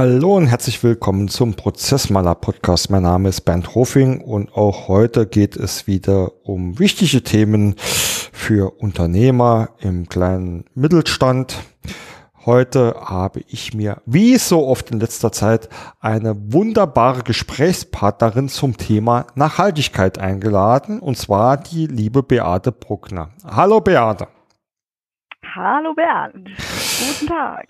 [0.00, 2.88] Hallo und herzlich willkommen zum Prozessmaler Podcast.
[2.88, 8.80] Mein Name ist Bernd Hofing und auch heute geht es wieder um wichtige Themen für
[8.80, 11.58] Unternehmer im kleinen Mittelstand.
[12.46, 15.68] Heute habe ich mir, wie so oft in letzter Zeit,
[16.00, 23.28] eine wunderbare Gesprächspartnerin zum Thema Nachhaltigkeit eingeladen, und zwar die liebe Beate Bruckner.
[23.44, 24.28] Hallo Beate.
[25.52, 26.48] Hallo Bernd,
[27.00, 27.66] guten Tag.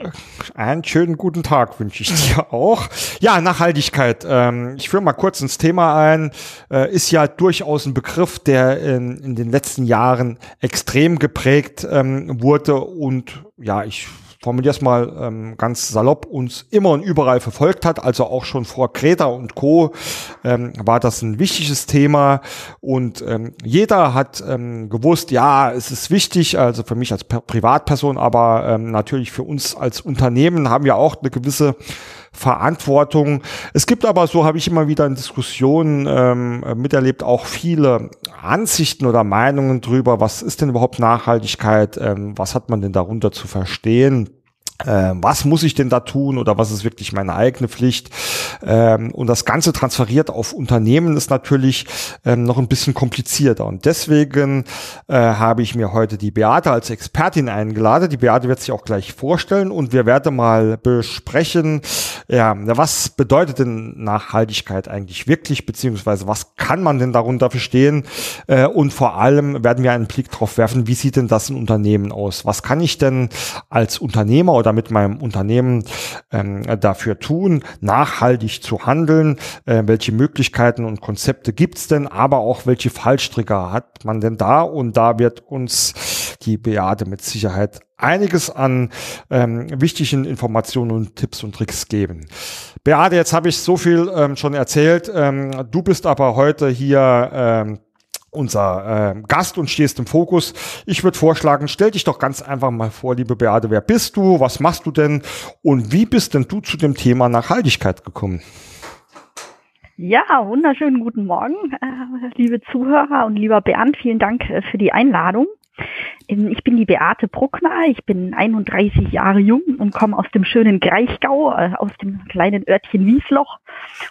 [0.54, 2.88] Einen schönen guten Tag wünsche ich dir auch.
[3.20, 4.26] Ja, Nachhaltigkeit.
[4.28, 6.30] Ähm, ich führe mal kurz ins Thema ein.
[6.70, 12.80] Äh, ist ja durchaus ein Begriff, der in, den letzten Jahren extrem geprägt ähm, wurde
[12.80, 14.08] und ja, ich
[14.42, 18.02] formuliere es mal ähm, ganz salopp, uns immer und überall verfolgt hat.
[18.02, 19.92] Also auch schon vor Greta und Co.
[20.44, 22.40] Ähm, war das ein wichtiges Thema
[22.80, 28.16] und ähm, jeder hat ähm, gewusst, ja, es ist wichtig, also für mich als Privatperson,
[28.16, 31.76] aber ähm, natürlich für uns als Unternehmen haben wir auch eine gewisse
[32.32, 33.42] Verantwortung.
[33.74, 39.06] Es gibt aber, so habe ich immer wieder in Diskussionen ähm, miterlebt, auch viele Ansichten
[39.06, 43.48] oder Meinungen drüber, was ist denn überhaupt Nachhaltigkeit, ähm, was hat man denn darunter zu
[43.48, 44.30] verstehen.
[44.86, 48.10] Ähm, was muss ich denn da tun oder was ist wirklich meine eigene Pflicht?
[48.64, 51.86] Ähm, und das Ganze transferiert auf Unternehmen ist natürlich
[52.24, 53.66] ähm, noch ein bisschen komplizierter.
[53.66, 54.64] Und deswegen
[55.08, 58.08] äh, habe ich mir heute die Beate als Expertin eingeladen.
[58.10, 61.82] Die Beate wird sich auch gleich vorstellen und wir werden mal besprechen,
[62.28, 68.04] ja, was bedeutet denn Nachhaltigkeit eigentlich wirklich, beziehungsweise was kann man denn darunter verstehen?
[68.46, 71.56] Äh, und vor allem werden wir einen Blick drauf werfen, wie sieht denn das in
[71.56, 72.44] Unternehmen aus?
[72.44, 73.28] Was kann ich denn
[73.68, 75.84] als Unternehmer oder mit meinem Unternehmen
[76.32, 79.38] ähm, dafür tun, nachhaltig zu handeln?
[79.66, 82.06] Äh, welche Möglichkeiten und Konzepte gibt's denn?
[82.06, 84.62] Aber auch welche Fallstricke hat man denn da?
[84.62, 88.90] Und da wird uns die Beate mit Sicherheit einiges an
[89.28, 92.26] ähm, wichtigen Informationen und Tipps und Tricks geben.
[92.82, 95.10] Beate, jetzt habe ich so viel ähm, schon erzählt.
[95.14, 97.78] Ähm, du bist aber heute hier ähm,
[98.30, 100.54] unser äh, Gast und stehst im Fokus.
[100.86, 104.40] Ich würde vorschlagen, stell dich doch ganz einfach mal vor, liebe Beate, wer bist du,
[104.40, 105.22] was machst du denn
[105.62, 108.40] und wie bist denn du zu dem Thema Nachhaltigkeit gekommen?
[109.96, 114.92] Ja, wunderschönen guten Morgen, äh, liebe Zuhörer und lieber Bernd, vielen Dank äh, für die
[114.92, 115.46] Einladung.
[116.28, 120.44] Ähm, ich bin die Beate Bruckner, ich bin 31 Jahre jung und komme aus dem
[120.44, 123.58] schönen Greichgau, äh, aus dem kleinen Örtchen Wiesloch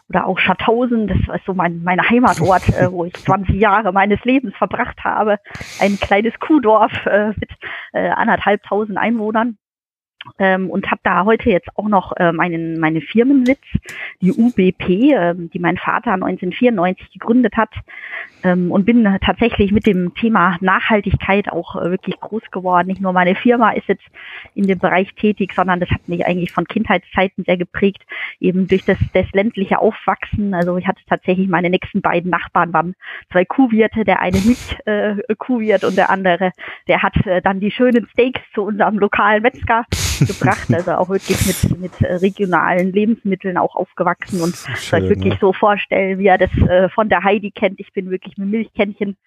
[0.10, 4.24] oder auch Schattausen, das ist so mein, mein Heimatort, äh, wo ich 20 Jahre meines
[4.24, 5.38] Lebens verbracht habe.
[5.80, 7.50] Ein kleines Kuhdorf äh, mit
[7.94, 9.58] anderthalbtausend Einwohnern.
[10.38, 13.64] Ähm, und habe da heute jetzt auch noch äh, meinen meine Firmensitz,
[14.22, 17.70] die UBP, äh, die mein Vater 1994 gegründet hat
[18.44, 22.88] und bin tatsächlich mit dem Thema Nachhaltigkeit auch äh, wirklich groß geworden.
[22.88, 24.06] Nicht nur meine Firma ist jetzt
[24.56, 28.04] in dem Bereich tätig, sondern das hat mich eigentlich von Kindheitszeiten sehr geprägt,
[28.40, 30.54] eben durch das, das ländliche Aufwachsen.
[30.54, 32.96] Also ich hatte tatsächlich meine nächsten beiden Nachbarn waren
[33.32, 36.52] zwei Kuhwirte, der eine Milch äh, Kuhwirt und der andere,
[36.88, 39.86] der hat äh, dann die schönen Steaks zu unserem lokalen Metzger
[40.20, 45.40] gebracht, also auch wirklich mit, mit regionalen Lebensmitteln auch aufgewachsen und Schön, euch wirklich ne?
[45.42, 47.80] so vorstellen, wie er das äh, von der Heidi kennt.
[47.80, 49.18] Ich bin wirklich mit Milchkännchen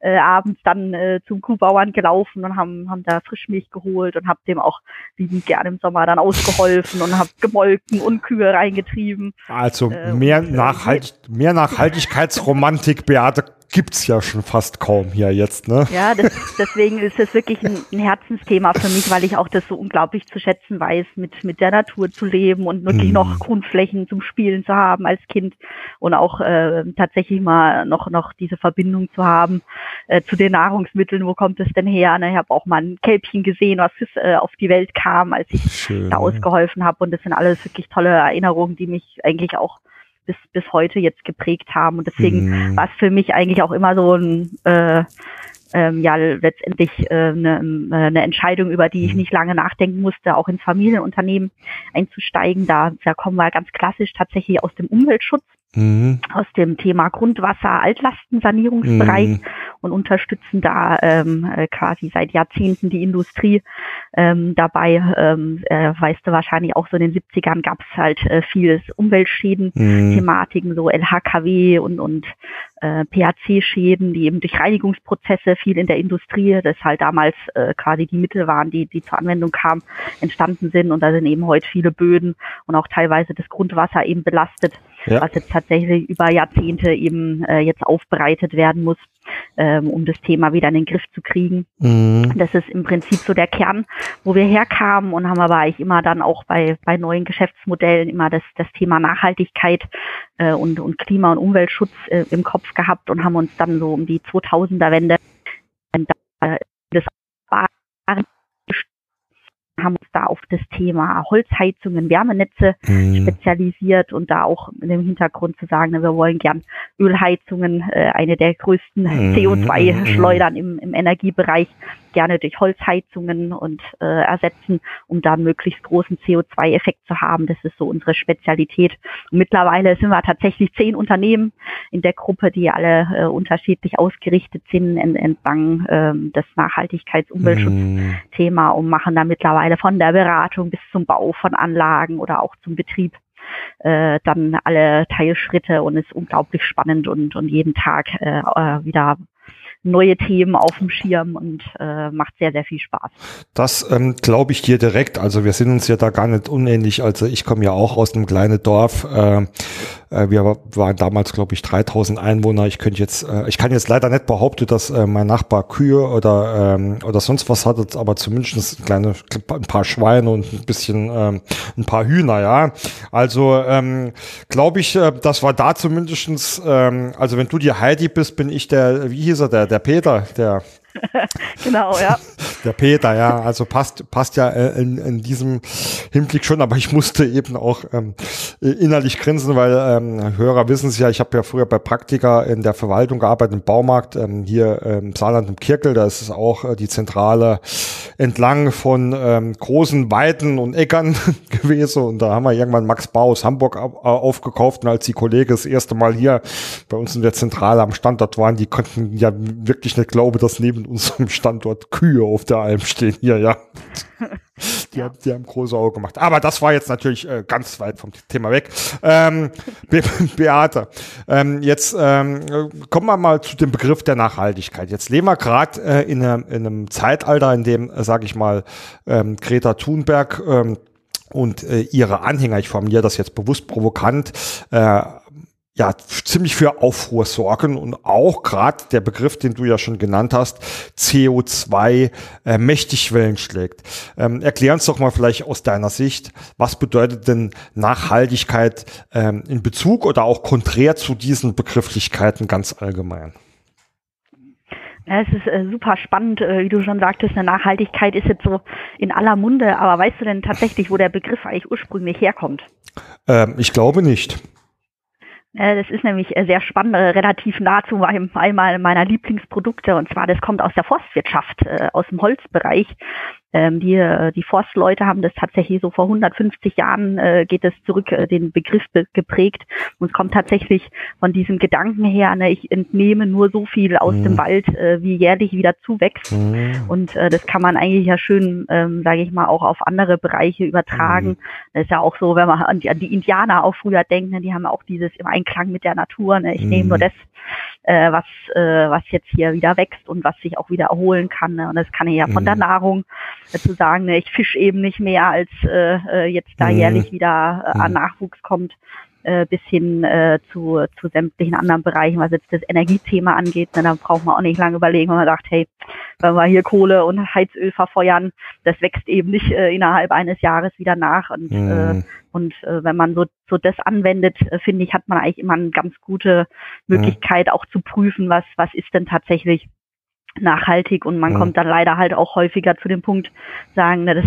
[0.00, 4.40] äh, abends dann äh, zum Kuhbauern gelaufen und haben, haben da Frischmilch geholt und habe
[4.46, 4.80] dem auch
[5.16, 9.32] liebend gerne im Sommer dann ausgeholfen und habe gemolken und Kühe reingetrieben.
[9.48, 15.66] Also äh, mehr, äh, Nachhalt mehr Nachhaltigkeitsromantik, Beate, gibt's ja schon fast kaum hier jetzt,
[15.66, 15.86] ne?
[15.90, 19.66] Ja, das, deswegen ist es wirklich ein, ein, Herzensthema für mich, weil ich auch das
[19.66, 23.14] so unglaublich zu schätzen weiß, mit, mit der Natur zu leben und wirklich hm.
[23.14, 25.54] noch Grundflächen zum Spielen zu haben als Kind
[25.98, 29.62] und auch äh, tatsächlich mal noch, noch diese Verbindung zu haben
[30.06, 31.26] äh, zu den Nahrungsmitteln.
[31.26, 32.18] Wo kommt es denn her?
[32.18, 32.30] Ne?
[32.30, 35.62] Ich habe auch mal ein Kälbchen gesehen, was äh, auf die Welt kam, als ich
[35.72, 36.98] Schön, da ausgeholfen habe.
[37.04, 39.80] Und das sind alles wirklich tolle Erinnerungen, die mich eigentlich auch
[40.26, 41.98] bis, bis heute jetzt geprägt haben.
[41.98, 42.76] Und deswegen mhm.
[42.76, 45.04] war es für mich eigentlich auch immer so ein, äh,
[45.74, 49.20] ähm, ja, letztendlich äh, eine, eine Entscheidung, über die ich mhm.
[49.20, 51.50] nicht lange nachdenken musste, auch ins Familienunternehmen
[51.94, 52.66] einzusteigen.
[52.66, 56.20] Da, da kommen wir ganz klassisch tatsächlich aus dem Umweltschutz mhm.
[56.32, 59.40] aus dem Thema Grundwasser, Altlastensanierungsbereich mhm.
[59.82, 63.62] Und unterstützen da ähm, äh, quasi seit Jahrzehnten die Industrie
[64.16, 65.02] ähm, dabei.
[65.16, 68.80] Ähm, äh, weißt du wahrscheinlich auch so in den 70ern gab es halt äh, vieles
[68.96, 70.74] Umweltschäden-Thematiken, mhm.
[70.74, 72.26] so LHKW und, und
[72.80, 78.06] äh, PHC-Schäden, die eben durch Reinigungsprozesse viel in der Industrie, das halt damals äh, quasi
[78.06, 79.82] die Mittel waren, die, die zur Anwendung kamen,
[80.20, 80.92] entstanden sind.
[80.92, 82.36] Und da sind eben heute viele Böden
[82.66, 84.74] und auch teilweise das Grundwasser eben belastet.
[85.06, 85.20] Ja.
[85.20, 88.98] was jetzt tatsächlich über Jahrzehnte eben äh, jetzt aufbereitet werden muss,
[89.56, 91.66] ähm, um das Thema wieder in den Griff zu kriegen.
[91.78, 92.32] Mhm.
[92.36, 93.86] Das ist im Prinzip so der Kern,
[94.24, 98.30] wo wir herkamen und haben aber eigentlich immer dann auch bei, bei neuen Geschäftsmodellen immer
[98.30, 99.82] das, das Thema Nachhaltigkeit
[100.38, 103.92] äh, und, und Klima- und Umweltschutz äh, im Kopf gehabt und haben uns dann so
[103.92, 105.16] um die 2000er Wende
[106.90, 107.04] das
[109.80, 113.22] haben uns da auf das Thema Holzheizungen, Wärmenetze mhm.
[113.22, 116.62] spezialisiert und da auch in dem Hintergrund zu sagen, wir wollen gern
[116.98, 119.34] Ölheizungen, äh, eine der größten mhm.
[119.34, 121.68] CO2-Schleudern im, im Energiebereich,
[122.12, 127.46] gerne durch Holzheizungen und äh, ersetzen, um da einen möglichst großen CO2-Effekt zu haben.
[127.46, 128.92] Das ist so unsere Spezialität.
[129.30, 131.52] Und mittlerweile sind wir tatsächlich zehn Unternehmen
[131.90, 139.14] in der Gruppe, die alle äh, unterschiedlich ausgerichtet sind entlang äh, des Nachhaltigkeits-Umweltschutz-Thema und machen
[139.14, 143.14] da mittlerweile mittlerweile von der Beratung bis zum Bau von Anlagen oder auch zum Betrieb
[143.80, 149.16] äh, dann alle Teilschritte und ist unglaublich spannend und, und jeden Tag äh, äh wieder
[149.84, 153.10] neue Themen auf dem Schirm und äh, macht sehr, sehr viel Spaß.
[153.54, 155.18] Das ähm, glaube ich dir direkt.
[155.18, 157.02] Also wir sind uns ja da gar nicht unähnlich.
[157.02, 159.04] Also ich komme ja auch aus einem kleinen Dorf.
[159.12, 159.46] Äh,
[160.12, 160.44] äh, wir
[160.74, 162.66] waren damals, glaube ich, 3000 Einwohner.
[162.66, 166.06] Ich könnte jetzt, äh, ich kann jetzt leider nicht behaupten, dass äh, mein Nachbar Kühe
[166.06, 169.14] oder ähm, oder sonst was hat, aber zumindest kleine,
[169.50, 171.40] ein paar Schweine und ein bisschen ähm,
[171.76, 172.40] ein paar Hühner.
[172.40, 172.72] Ja,
[173.10, 174.12] also ähm,
[174.48, 176.60] glaube ich, äh, das war da zumindestens.
[176.64, 179.78] Ähm, also wenn du die Heidi bist, bin ich der, wie hieß er, der der
[179.78, 180.62] Peter, der
[181.64, 182.18] genau, ja.
[182.64, 185.60] Der Peter, ja, also passt, passt ja äh, in, in diesem
[186.12, 188.14] Hinblick schon, aber ich musste eben auch ähm,
[188.60, 192.62] innerlich grinsen, weil ähm, Hörer wissen es ja, ich habe ja früher bei Praktika in
[192.62, 196.64] der Verwaltung gearbeitet, im Baumarkt, ähm, hier ähm, Saarland im Kirkel, da ist es auch
[196.64, 197.60] äh, die Zentrale
[198.18, 201.16] entlang von ähm, großen Weiden und Äckern
[201.50, 205.50] gewesen und da haben wir irgendwann Max Bau aus Hamburg aufgekauft und als die Kollegen
[205.50, 206.42] das erste Mal hier
[206.88, 210.60] bei uns in der Zentrale am Standort waren, die konnten ja wirklich nicht glauben, dass
[210.60, 213.56] neben unserem Standort Kühe auf der Alm stehen hier, ja.
[214.92, 215.04] Die, ja.
[215.04, 216.18] Haben, die haben große Augen gemacht.
[216.18, 218.68] Aber das war jetzt natürlich äh, ganz weit vom Thema weg.
[219.02, 219.50] Ähm,
[219.90, 220.02] Be
[220.36, 220.88] Beate,
[221.28, 224.90] ähm, jetzt ähm, kommen wir mal zu dem Begriff der Nachhaltigkeit.
[224.90, 228.64] Jetzt leben wir gerade äh, in, in, einem Zeitalter, in dem, äh, sage ich mal,
[229.06, 230.78] ähm, Greta Thunberg ähm,
[231.32, 234.32] und äh, ihre Anhänger, ich formuliere das jetzt bewusst provokant,
[234.70, 235.02] äh,
[235.74, 240.34] ja ziemlich für Aufruhr sorgen und auch gerade der Begriff, den du ja schon genannt
[240.34, 240.62] hast,
[240.98, 242.10] CO2
[242.44, 243.82] äh, mächtig Wellen schlägt.
[244.18, 249.62] Ähm, erklär uns doch mal vielleicht aus deiner Sicht, was bedeutet denn Nachhaltigkeit ähm, in
[249.62, 253.32] Bezug oder auch konträr zu diesen Begrifflichkeiten ganz allgemein?
[255.06, 258.44] Ja, es ist äh, super spannend, äh, wie du schon sagtest, eine Nachhaltigkeit ist jetzt
[258.44, 258.60] so
[258.98, 262.62] in aller Munde, aber weißt du denn tatsächlich, wo der Begriff eigentlich ursprünglich herkommt?
[263.26, 264.38] Ähm, ich glaube nicht.
[265.54, 269.94] Äh, das ist nämlich äh, sehr spannend, äh, relativ nah zu einem, einmal meiner Lieblingsprodukte
[269.96, 271.62] und zwar das kommt aus der Forstwirtschaft,
[271.92, 272.86] aus dem Holzbereich.
[273.52, 277.74] Ähm, die, äh, die Forstleute haben das tatsächlich so vor 150 Jahren äh, geht es
[277.84, 279.64] zurück, äh, den Begriff be geprägt.
[279.98, 280.88] Und es kommt tatsächlich
[281.20, 284.24] von diesem Gedanken her, ne, ich entnehme nur so viel aus mhm.
[284.24, 286.32] dem Wald, äh, wie jährlich wieder zuwächst.
[286.32, 286.84] Mhm.
[286.88, 290.18] Und äh, das kann man eigentlich ja schön, ähm, sage ich mal, auch auf andere
[290.18, 291.28] Bereiche übertragen.
[291.28, 291.36] Mhm.
[291.74, 294.30] Das ist ja auch so, wenn man an die, an die Indianer auch früher denkt,
[294.32, 296.40] ne, die haben auch dieses im Einklang mit der Natur.
[296.40, 297.02] Ne, ich nehme nur mhm.
[297.02, 297.12] das,
[297.84, 298.24] äh, was,
[298.54, 301.54] äh, was jetzt hier wieder wächst und was sich auch wieder erholen kann.
[301.56, 301.68] Ne?
[301.68, 302.60] Und das kann ich ja von der mhm.
[302.60, 303.04] Nahrung
[303.52, 306.76] äh, zu sagen, ne, ich fisch eben nicht mehr, als äh, äh jetzt da mhm.
[306.78, 308.72] jährlich wieder äh, an Nachwuchs kommt
[309.24, 313.70] äh, bis hin äh, zu, zu sämtlichen anderen Bereichen, was jetzt das Energiethema angeht.
[313.76, 315.66] Ne, da braucht man auch nicht lange überlegen, wenn man sagt, hey,
[316.20, 318.32] wenn wir hier Kohle und Heizöl verfeuern,
[318.64, 321.30] das wächst eben nicht äh, innerhalb eines Jahres wieder nach.
[321.30, 321.70] Und, mhm.
[321.70, 322.02] äh,
[322.32, 325.54] und äh, wenn man so, so das anwendet, äh, finde ich, hat man eigentlich immer
[325.54, 326.46] eine ganz gute
[326.86, 327.52] Möglichkeit, mhm.
[327.52, 329.68] auch zu prüfen, was, was ist denn tatsächlich
[330.40, 331.38] nachhaltig und man mhm.
[331.38, 333.30] kommt dann leider halt auch häufiger zu dem Punkt
[333.74, 334.24] sagen, na, das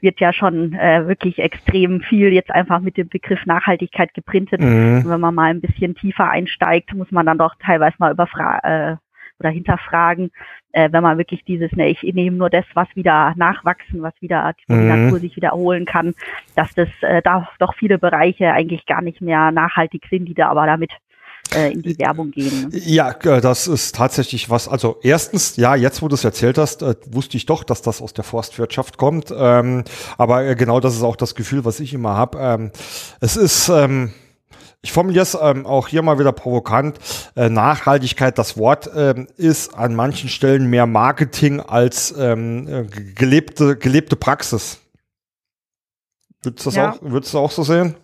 [0.00, 4.60] wird ja schon äh, wirklich extrem viel jetzt einfach mit dem Begriff Nachhaltigkeit geprintet.
[4.60, 5.02] Mhm.
[5.04, 8.60] Und wenn man mal ein bisschen tiefer einsteigt, muss man dann doch teilweise mal überfragen
[8.62, 8.96] äh,
[9.40, 10.30] oder hinterfragen,
[10.72, 14.52] äh, wenn man wirklich dieses, ne, ich nehme nur das, was wieder nachwachsen, was wieder
[14.68, 14.88] die mhm.
[14.88, 16.14] Natur sich wieder erholen kann,
[16.56, 20.48] dass das äh, da doch viele Bereiche eigentlich gar nicht mehr nachhaltig sind, die da
[20.48, 20.90] aber damit
[21.54, 22.68] äh, in die Werbung gehen.
[22.70, 22.78] Ne?
[22.78, 24.68] Ja, äh, das ist tatsächlich was.
[24.68, 28.02] Also erstens, ja, jetzt wo du es erzählt hast, äh, wusste ich doch, dass das
[28.02, 29.32] aus der Forstwirtschaft kommt.
[29.36, 29.84] Ähm,
[30.16, 32.38] aber genau das ist auch das Gefühl, was ich immer habe.
[32.38, 32.70] Ähm,
[33.20, 34.12] es ist ähm,
[34.80, 36.98] ich formuliere es ähm, auch hier mal wieder provokant.
[37.34, 44.14] Äh, Nachhaltigkeit, das Wort ähm, ist an manchen Stellen mehr Marketing als ähm, gelebte, gelebte
[44.14, 44.78] Praxis.
[46.42, 46.92] Würdest du das ja.
[46.92, 47.96] auch, würdest du auch so sehen?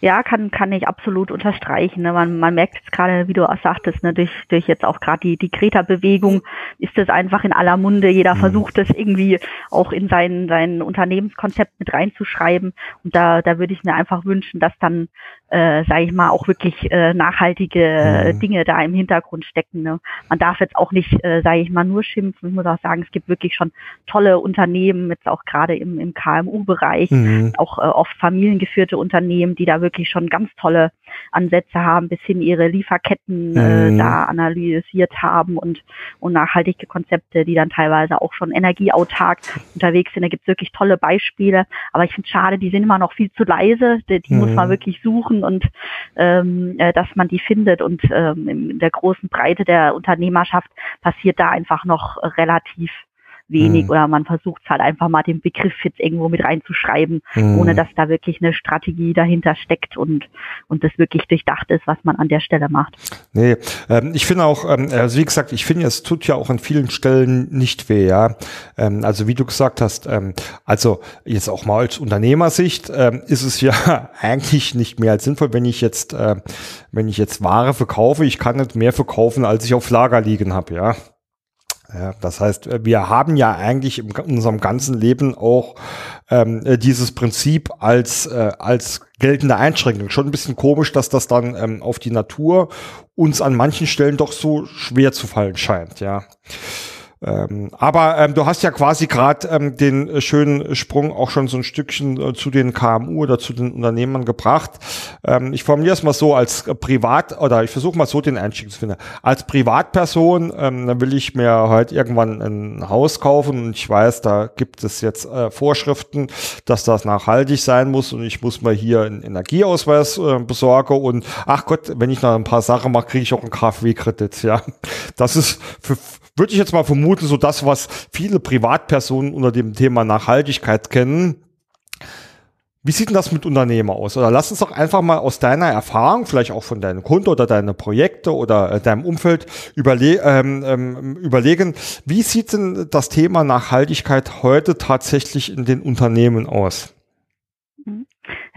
[0.00, 2.02] Ja, kann, kann ich absolut unterstreichen.
[2.02, 2.12] Ne?
[2.12, 5.20] Man, man merkt jetzt gerade, wie du auch sagtest, ne, durch, durch jetzt auch gerade
[5.20, 6.42] die, die Greta-Bewegung
[6.78, 8.08] ist es einfach in aller Munde.
[8.08, 8.40] Jeder mhm.
[8.40, 9.40] versucht es irgendwie
[9.70, 12.74] auch in sein, sein Unternehmenskonzept mit reinzuschreiben.
[13.02, 15.08] Und da, da würde ich mir einfach wünschen, dass dann,
[15.50, 18.40] äh, sage ich mal, auch wirklich äh, nachhaltige mhm.
[18.40, 19.82] Dinge da im Hintergrund stecken.
[19.82, 20.00] Ne?
[20.28, 22.50] Man darf jetzt auch nicht, äh, sage ich mal, nur schimpfen.
[22.50, 23.72] Ich muss auch sagen, es gibt wirklich schon
[24.06, 27.52] tolle Unternehmen, jetzt auch gerade im, im KMU-Bereich, mhm.
[27.56, 30.92] auch äh, oft familiengeführte Unternehmen, die da wirklich schon ganz tolle
[31.32, 33.98] Ansätze haben, bis hin ihre Lieferketten äh, mhm.
[33.98, 35.82] da analysiert haben und,
[36.20, 39.38] und nachhaltige Konzepte, die dann teilweise auch schon energieautark
[39.74, 40.22] unterwegs sind.
[40.22, 41.64] Da gibt es wirklich tolle Beispiele.
[41.92, 44.00] Aber ich finde schade, die sind immer noch viel zu leise.
[44.10, 44.72] Die, die muss man mhm.
[44.72, 45.64] wirklich suchen und
[46.16, 47.82] ähm, äh, dass man die findet.
[47.82, 52.90] Und ähm, in der großen Breite der Unternehmerschaft passiert da einfach noch relativ
[53.48, 53.90] wenig mhm.
[53.90, 57.58] oder man versucht halt einfach mal den Begriff jetzt irgendwo mit reinzuschreiben, mhm.
[57.58, 60.24] ohne dass da wirklich eine Strategie dahinter steckt und,
[60.68, 62.96] und das wirklich durchdacht ist, was man an der Stelle macht.
[63.32, 63.56] Nee,
[63.88, 66.58] ähm, ich finde auch, ähm, also wie gesagt, ich finde, es tut ja auch an
[66.58, 68.36] vielen Stellen nicht weh, ja.
[68.76, 73.42] Ähm, also wie du gesagt hast, ähm, also jetzt auch mal als Unternehmersicht ähm, ist
[73.42, 76.36] es ja eigentlich nicht mehr als sinnvoll, wenn ich jetzt, äh,
[76.92, 80.52] wenn ich jetzt Ware verkaufe, ich kann nicht mehr verkaufen, als ich auf Lager liegen
[80.52, 80.94] habe, ja.
[81.92, 85.74] Ja, das heißt, wir haben ja eigentlich in unserem ganzen Leben auch
[86.28, 90.10] ähm, dieses Prinzip als, äh, als geltende Einschränkung.
[90.10, 92.68] Schon ein bisschen komisch, dass das dann ähm, auf die Natur
[93.14, 96.24] uns an manchen Stellen doch so schwer zu fallen scheint, ja.
[97.20, 101.56] Ähm, aber ähm, du hast ja quasi gerade ähm, den schönen Sprung auch schon so
[101.56, 104.72] ein Stückchen äh, zu den KMU oder zu den Unternehmern gebracht.
[105.24, 108.70] Ähm, ich formuliere es mal so als Privat oder ich versuche mal so den Einstieg
[108.70, 108.96] zu finden.
[109.22, 114.20] Als Privatperson ähm, dann will ich mir halt irgendwann ein Haus kaufen und ich weiß,
[114.20, 116.28] da gibt es jetzt äh, Vorschriften,
[116.66, 121.26] dass das nachhaltig sein muss und ich muss mal hier einen Energieausweis äh, besorgen und
[121.46, 124.42] ach Gott, wenn ich noch ein paar Sachen mache, kriege ich auch einen KfW-Kredit.
[124.44, 124.62] Ja,
[125.16, 125.96] das ist für
[126.38, 131.42] würde ich jetzt mal vermuten, so das, was viele Privatpersonen unter dem Thema Nachhaltigkeit kennen.
[132.84, 134.16] Wie sieht denn das mit Unternehmer aus?
[134.16, 137.46] Oder lass uns doch einfach mal aus deiner Erfahrung, vielleicht auch von deinen Kunden oder
[137.46, 141.74] deinen Projekte oder äh, deinem Umfeld überle ähm, ähm, überlegen,
[142.06, 146.94] wie sieht denn das Thema Nachhaltigkeit heute tatsächlich in den Unternehmen aus?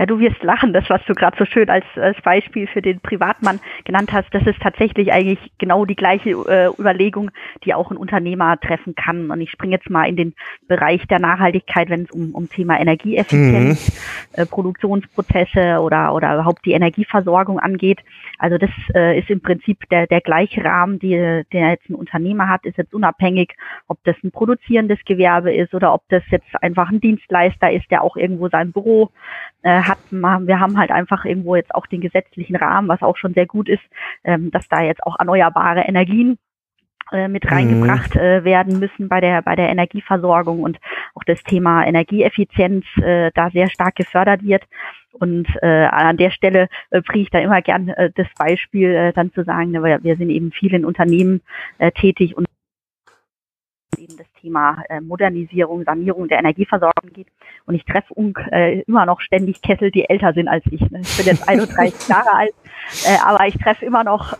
[0.02, 3.02] Ja, du wirst lachen, das, was du gerade so schön als, als Beispiel für den
[3.02, 7.30] Privatmann genannt hast, das ist tatsächlich eigentlich genau die gleiche äh, Überlegung,
[7.64, 9.30] die auch ein Unternehmer treffen kann.
[9.30, 10.34] Und ich springe jetzt mal in den
[10.68, 14.42] Bereich der Nachhaltigkeit, wenn es um, um Thema Energieeffizienz, mhm.
[14.42, 18.00] äh, Produktionsprozesse oder, oder überhaupt die Energieversorgung angeht.
[18.40, 22.50] Also das äh, ist im Prinzip der, der gleiche Rahmen, die, der jetzt ein Unternehmer
[22.50, 23.54] hat, ist jetzt unabhängig,
[23.88, 28.04] ob das ein produzierendes Gewerbe ist oder ob das jetzt einfach ein Dienstleister ist, der
[28.04, 29.12] auch irgendwo sein Büro
[29.64, 30.00] äh, hat.
[30.10, 33.70] Wir haben halt einfach irgendwo jetzt auch den gesetzlichen Rahmen, was auch schon sehr gut
[33.70, 33.84] ist,
[34.24, 36.38] ähm, dass da jetzt auch erneuerbare Energien
[37.12, 38.22] äh, mit reingebracht mhm.
[38.22, 40.80] äh, werden müssen bei der bei der Energieversorgung und
[41.14, 44.64] auch das Thema Energieeffizienz äh, da sehr stark gefördert wird.
[45.12, 49.14] Und äh, an der Stelle äh, bringe ich da immer gern äh, das Beispiel, äh,
[49.14, 51.42] dann zu sagen, ne, wir, wir sind eben viel in Unternehmen
[51.80, 52.48] äh, tätig und
[54.02, 57.28] eben das Thema äh, Modernisierung, Sanierung der Energieversorgung geht.
[57.66, 58.14] Und ich treffe
[58.52, 60.82] äh, immer noch ständig Kessel, die älter sind als ich.
[60.90, 61.02] Ne?
[61.02, 62.54] Ich bin jetzt 31 Jahre alt,
[63.06, 64.32] äh, aber ich treffe immer noch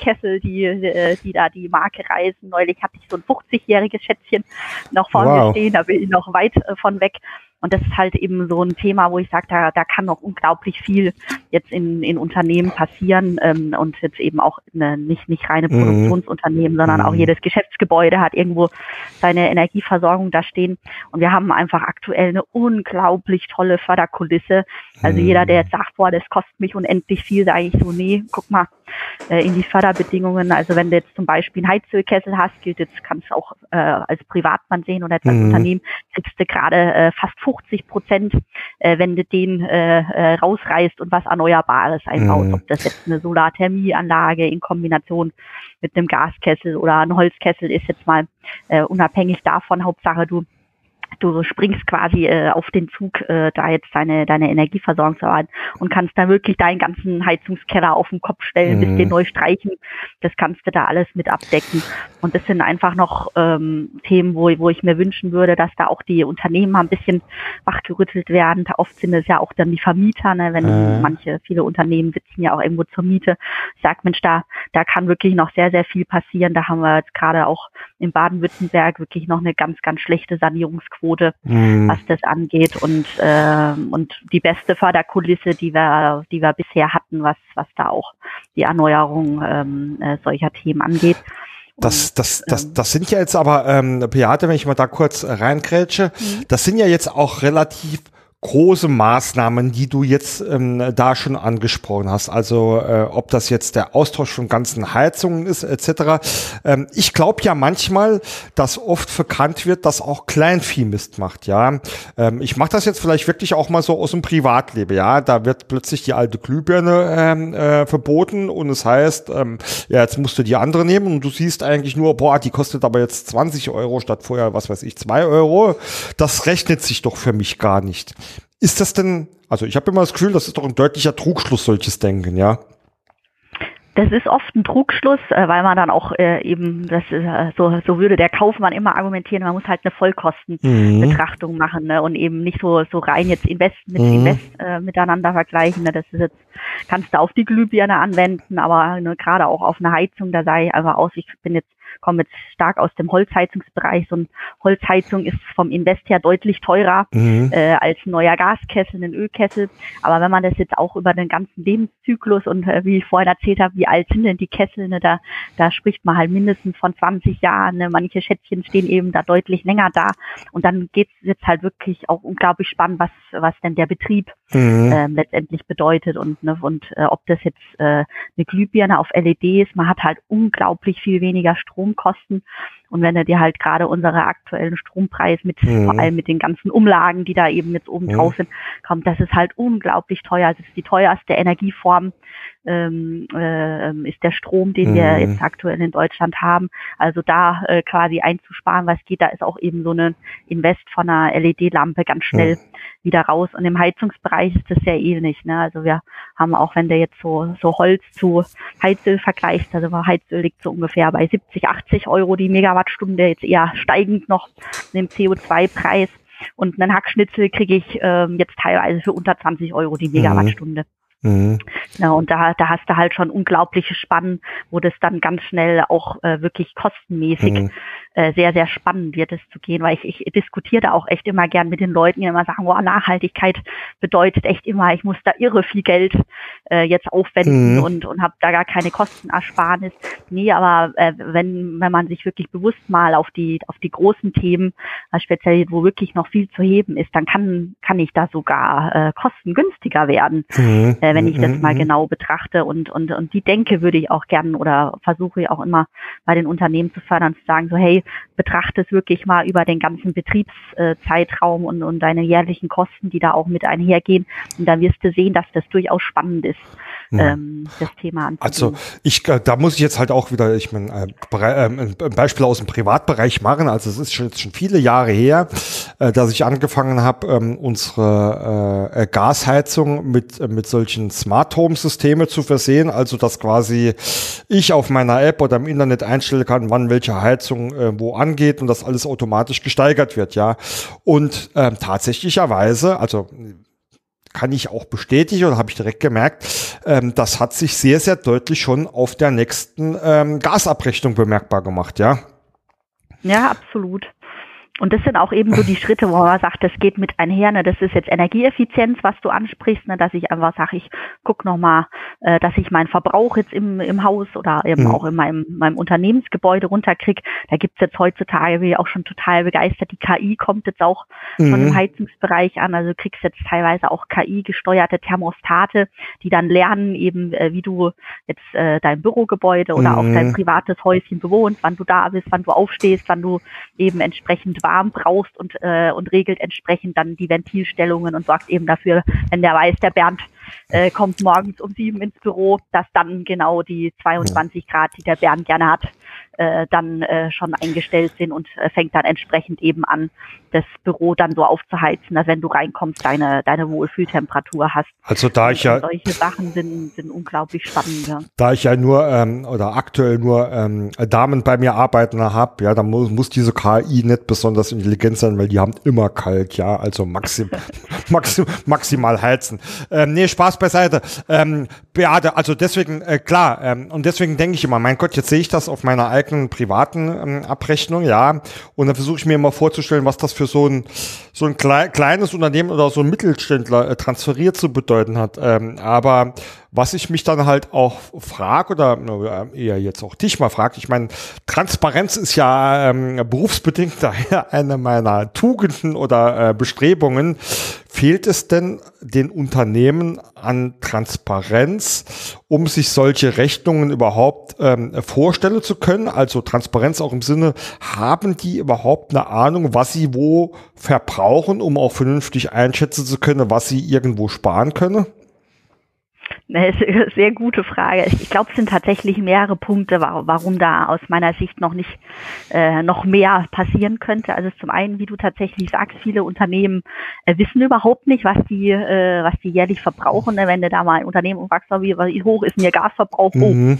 [0.00, 2.48] Kessel, die, die da die Marke reisen.
[2.48, 4.44] Neulich hatte ich so ein 50-jähriges Schätzchen
[4.90, 5.46] noch vor wow.
[5.46, 7.18] mir stehen, da bin ich noch weit von weg.
[7.62, 10.20] Und das ist halt eben so ein Thema, wo ich sage, da, da kann noch
[10.20, 11.14] unglaublich viel
[11.50, 15.80] jetzt in, in Unternehmen passieren ähm, und jetzt eben auch eine, nicht, nicht reine mhm.
[15.80, 17.06] Produktionsunternehmen, sondern mhm.
[17.06, 18.68] auch jedes Geschäftsgebäude hat irgendwo
[19.20, 20.76] seine Energieversorgung da stehen.
[21.12, 24.64] Und wir haben einfach aktuell eine unglaublich tolle Förderkulisse.
[25.00, 25.26] Also mhm.
[25.26, 28.50] jeder, der jetzt sagt, boah, das kostet mich unendlich viel, sage ich so, nee, guck
[28.50, 28.66] mal,
[29.30, 30.50] äh, in die Förderbedingungen.
[30.50, 33.76] Also wenn du jetzt zum Beispiel einen Heizölkessel hast, gilt jetzt, kannst du auch äh,
[33.76, 35.46] als Privatmann sehen oder als mhm.
[35.46, 35.80] Unternehmen,
[36.12, 37.51] kriegst du gerade äh, fast 50
[37.86, 38.34] Prozent,
[38.78, 42.48] äh, wenn du den äh, äh, rausreißt und was Erneuerbares einbaust.
[42.48, 42.54] Mhm.
[42.54, 45.32] Ob das jetzt eine Solarthermieanlage in Kombination
[45.80, 48.26] mit einem Gaskessel oder ein Holzkessel ist jetzt mal
[48.68, 49.84] äh, unabhängig davon.
[49.84, 50.44] Hauptsache du
[51.20, 55.48] du springst quasi äh, auf den Zug, äh, da jetzt deine, deine Energieversorgung zu haben
[55.78, 58.80] und kannst dann wirklich deinen ganzen Heizungskeller auf den Kopf stellen, mhm.
[58.80, 59.72] bis den neu streichen.
[60.20, 61.82] Das kannst du da alles mit abdecken.
[62.20, 65.86] Und das sind einfach noch ähm, Themen, wo, wo ich mir wünschen würde, dass da
[65.86, 67.22] auch die Unternehmen mal ein bisschen
[67.64, 68.64] wachgerüttelt werden.
[68.76, 71.00] Oft sind es ja auch dann die Vermieter, ne, wenn äh.
[71.00, 73.36] manche, viele Unternehmen sitzen ja auch irgendwo zur Miete.
[73.76, 76.54] Ich sag, Mensch, da, da kann wirklich noch sehr, sehr viel passieren.
[76.54, 81.11] Da haben wir jetzt gerade auch in Baden-Württemberg wirklich noch eine ganz, ganz schlechte Sanierungsquote
[81.12, 81.88] Angebote, mhm.
[81.88, 87.22] was das angeht und äh, und die beste Förderkulisse, die wir die wir bisher hatten,
[87.22, 88.14] was was da auch
[88.56, 91.16] die Erneuerung ähm, äh, solcher Themen angeht.
[91.78, 94.86] Das, das, das, ähm, das sind ja jetzt aber, ähm, Beate, wenn ich mal da
[94.86, 96.44] kurz reingrätsche, mhm.
[96.48, 98.02] das sind ja jetzt auch relativ
[98.42, 102.28] große Maßnahmen, die du jetzt ähm, da schon angesprochen hast.
[102.28, 106.20] Also äh, ob das jetzt der Austausch von ganzen Heizungen ist etc.
[106.64, 108.20] Ähm, ich glaube ja manchmal,
[108.56, 111.46] dass oft verkannt wird, dass auch Kleinvieh Mist macht.
[111.46, 111.78] Ja,
[112.16, 114.96] ähm, ich mache das jetzt vielleicht wirklich auch mal so aus dem Privatleben.
[114.96, 119.58] Ja, da wird plötzlich die alte Glühbirne ähm, äh, verboten und es heißt, ähm,
[119.88, 122.84] ja jetzt musst du die andere nehmen und du siehst eigentlich nur, boah, die kostet
[122.84, 125.76] aber jetzt 20 Euro statt vorher, was weiß ich, 2 Euro.
[126.16, 128.14] Das rechnet sich doch für mich gar nicht.
[128.60, 131.64] Ist das denn, also ich habe immer das Gefühl, das ist doch ein deutlicher Trugschluss,
[131.64, 132.58] solches Denken, ja?
[133.94, 137.78] Das ist oft ein Trugschluss, äh, weil man dann auch äh, eben, das äh, so,
[137.86, 141.58] so würde der Kaufmann immer argumentieren, man muss halt eine Vollkostenbetrachtung mhm.
[141.58, 144.14] machen ne, und eben nicht so, so rein jetzt Invest mit mhm.
[144.14, 145.82] Invest äh, miteinander vergleichen.
[145.82, 146.36] Ne, das ist jetzt,
[146.88, 150.66] kannst du auf die Glühbirne anwenden, aber ne, gerade auch auf eine Heizung, da sei
[150.66, 151.68] ich einfach aus, ich bin jetzt
[152.02, 154.06] komme jetzt stark aus dem Holzheizungsbereich.
[154.10, 154.26] So eine
[154.62, 157.50] Holzheizung ist vom Invest her deutlich teurer mhm.
[157.52, 159.70] äh, als ein neuer Gaskessel, ein Ölkessel.
[160.02, 163.28] Aber wenn man das jetzt auch über den ganzen Lebenszyklus und äh, wie ich vorhin
[163.28, 165.20] erzählt habe, wie alt sind denn die Kessel, ne, da,
[165.56, 167.78] da spricht man halt mindestens von 20 Jahren.
[167.78, 167.88] Ne?
[167.88, 170.08] Manche Schätzchen stehen eben da deutlich länger da.
[170.50, 174.30] Und dann geht es jetzt halt wirklich auch unglaublich spannend, was, was denn der Betrieb
[174.54, 174.92] mhm.
[174.92, 178.04] äh, letztendlich bedeutet und, ne, und äh, ob das jetzt äh,
[178.36, 179.76] eine Glühbirne auf LED ist.
[179.76, 182.42] Man hat halt unglaublich viel weniger Strom Stromkosten.
[182.92, 185.86] Und wenn du dir halt gerade unsere aktuellen Strompreis mit, mhm.
[185.86, 188.12] vor allem mit den ganzen Umlagen, die da eben jetzt oben mhm.
[188.12, 188.50] drauf sind,
[188.86, 190.52] kommt, das ist halt unglaublich teuer.
[190.52, 192.12] Das ist die teuerste Energieform,
[192.66, 194.94] ähm, äh, ist der Strom, den mhm.
[194.94, 196.68] wir jetzt aktuell in Deutschland haben.
[196.98, 200.14] Also da äh, quasi einzusparen, was geht, da ist auch eben so eine
[200.46, 202.58] Invest von einer LED-Lampe ganz schnell mhm.
[203.04, 203.48] wieder raus.
[203.54, 205.42] Und im Heizungsbereich ist das sehr ähnlich.
[205.44, 205.58] Ne?
[205.58, 206.02] Also wir
[206.36, 208.44] haben auch, wenn der jetzt so, so Holz zu
[208.82, 212.48] Heizöl vergleicht, also Heizöl liegt so ungefähr bei 70, 80 Euro die
[212.82, 214.48] Megawattstunde, jetzt eher steigend noch
[214.92, 216.08] im CO2-Preis.
[216.56, 220.14] Und einen Hackschnitzel kriege ich ähm, jetzt teilweise für unter 20 Euro die mhm.
[220.14, 220.84] Megawattstunde.
[221.22, 221.60] Mhm.
[221.98, 224.40] Ja, und da, da hast du halt schon unglaubliche Spannen,
[224.70, 227.70] wo das dann ganz schnell auch äh, wirklich kostenmäßig mhm
[228.14, 231.26] äh, sehr, sehr spannend wird es zu gehen, weil ich, ich diskutiere da auch echt
[231.26, 233.56] immer gern mit den Leuten, die immer sagen, boah, Nachhaltigkeit
[234.00, 236.14] bedeutet echt immer, ich muss da irre viel Geld
[236.70, 237.82] äh, jetzt aufwenden mhm.
[237.82, 239.92] und, und habe da gar keine Kostenersparnis.
[240.30, 244.32] Nee, aber äh, wenn, wenn man sich wirklich bewusst mal auf die, auf die großen
[244.32, 244.72] Themen,
[245.12, 248.94] äh, speziell wo wirklich noch viel zu heben ist, dann kann, kann ich da sogar
[248.94, 250.96] äh, kostengünstiger werden, mhm.
[251.00, 251.78] äh, wenn ich das mal mhm.
[251.78, 252.64] genau betrachte.
[252.64, 255.86] Und, und, und die Denke würde ich auch gern oder versuche ich auch immer
[256.24, 258.01] bei den Unternehmen zu fördern, zu sagen, so hey,
[258.36, 263.32] betrachte es wirklich mal über den ganzen Betriebszeitraum und, und deine jährlichen Kosten, die da
[263.32, 264.26] auch mit einhergehen.
[264.58, 266.58] Und dann wirst du sehen, dass das durchaus spannend ist,
[267.10, 267.32] ja.
[267.32, 268.38] ähm, das Thema anzugehen.
[268.40, 272.10] Also ich, äh, da muss ich jetzt halt auch wieder, ich meine, äh, ähm, ein
[272.10, 273.68] Beispiel aus dem Privatbereich machen.
[273.68, 275.48] Also es ist schon, jetzt schon viele Jahre her,
[275.98, 282.42] äh, dass ich angefangen habe, ähm, unsere Gasheizung mit, mit solchen Smart Home Systeme zu
[282.42, 282.90] versehen.
[282.90, 283.94] Also dass quasi
[284.48, 288.66] ich auf meiner App oder im Internet einstellen kann, wann welche Heizung wo angeht und
[288.66, 290.56] das alles automatisch gesteigert wird, ja.
[291.04, 293.28] Und ähm, tatsächlicherweise, also
[294.32, 298.16] kann ich auch bestätigen und habe ich direkt gemerkt, ähm, das hat sich sehr, sehr
[298.16, 302.18] deutlich schon auf der nächsten ähm, Gasabrechnung bemerkbar gemacht, ja.
[303.22, 304.04] Ja, absolut.
[304.80, 307.52] Und das sind auch eben so die Schritte, wo man sagt, das geht mit einher.
[307.52, 307.62] Ne?
[307.62, 309.96] Das ist jetzt Energieeffizienz, was du ansprichst, ne?
[309.96, 310.90] dass ich einfach sage, ich
[311.24, 311.86] guck nochmal,
[312.20, 314.90] äh, dass ich meinen Verbrauch jetzt im, im Haus oder eben mhm.
[314.90, 317.22] auch in meinem, meinem Unternehmensgebäude runterkriege.
[317.48, 321.04] Da gibt's jetzt heutzutage, wie auch schon total begeistert, die KI kommt jetzt auch
[321.38, 321.50] mhm.
[321.50, 322.74] von dem Heizungsbereich an.
[322.74, 325.88] Also du kriegst jetzt teilweise auch KI-gesteuerte Thermostate,
[326.24, 327.92] die dann lernen eben, äh, wie du
[328.26, 329.98] jetzt äh, dein Bürogebäude oder mhm.
[329.98, 333.38] auch dein privates Häuschen bewohnst, wann du da bist, wann du aufstehst, wann du
[333.76, 338.48] eben entsprechend warm warm brauchst und, äh, und regelt entsprechend dann die Ventilstellungen und sorgt
[338.48, 340.20] eben dafür, wenn der weiß, der Bernd
[340.70, 345.16] äh, kommt morgens um sieben ins Büro, dass dann genau die 22 Grad, die der
[345.16, 345.82] Bernd gerne hat,
[346.38, 350.10] äh, dann äh, schon eingestellt sind und äh, fängt dann entsprechend eben an,
[350.52, 354.88] das Büro dann so aufzuheizen, dass wenn du reinkommst, deine, deine Wohlfühltemperatur hast.
[355.02, 355.80] Also da ich ja.
[355.80, 358.06] Solche Sachen sind, sind unglaublich spannend.
[358.06, 358.20] Ja.
[358.36, 362.74] Da ich ja nur ähm, oder aktuell nur ähm, Damen bei mir arbeiten habe, ja,
[362.74, 366.76] dann muss, muss diese KI nicht besonders intelligent sein, weil die haben immer kalt, ja,
[366.76, 367.50] also maxim,
[368.10, 369.58] maxim, maximal heizen.
[369.90, 371.00] Ähm, nee, Spaß beiseite.
[371.28, 375.28] Ähm, Beate, also deswegen, äh, klar, ähm, und deswegen denke ich immer, mein Gott, jetzt
[375.28, 378.42] sehe ich das auf meiner meiner eigenen privaten ähm, Abrechnung, ja.
[378.74, 380.84] Und dann versuche ich mir immer vorzustellen, was das für so ein,
[381.32, 385.38] so ein klei kleines Unternehmen oder so ein Mittelständler äh, transferiert zu bedeuten hat.
[385.40, 386.34] Ähm, aber
[386.74, 390.88] was ich mich dann halt auch frage oder eher jetzt auch dich mal fragt, ich
[390.88, 391.08] meine,
[391.46, 397.36] Transparenz ist ja ähm, berufsbedingt daher eine meiner Tugenden oder äh, Bestrebungen.
[397.90, 402.06] Fehlt es denn den Unternehmen an Transparenz,
[402.48, 406.08] um sich solche Rechnungen überhaupt ähm, vorstellen zu können?
[406.08, 411.76] Also Transparenz auch im Sinne, haben die überhaupt eine Ahnung, was sie wo verbrauchen, um
[411.76, 415.06] auch vernünftig einschätzen zu können, was sie irgendwo sparen können?
[416.54, 418.04] Eine sehr gute Frage.
[418.06, 421.98] Ich glaube, es sind tatsächlich mehrere Punkte, warum da aus meiner Sicht noch nicht
[422.50, 424.34] äh, noch mehr passieren könnte.
[424.34, 426.82] Also zum einen, wie du tatsächlich sagst, viele Unternehmen
[427.26, 430.36] äh, wissen überhaupt nicht, was die, äh, was die jährlich verbrauchen.
[430.36, 433.34] Wenn du da mal ein Unternehmen umwachst, wie, wie hoch ist denn ihr Gasverbrauch?
[433.34, 433.78] Mhm.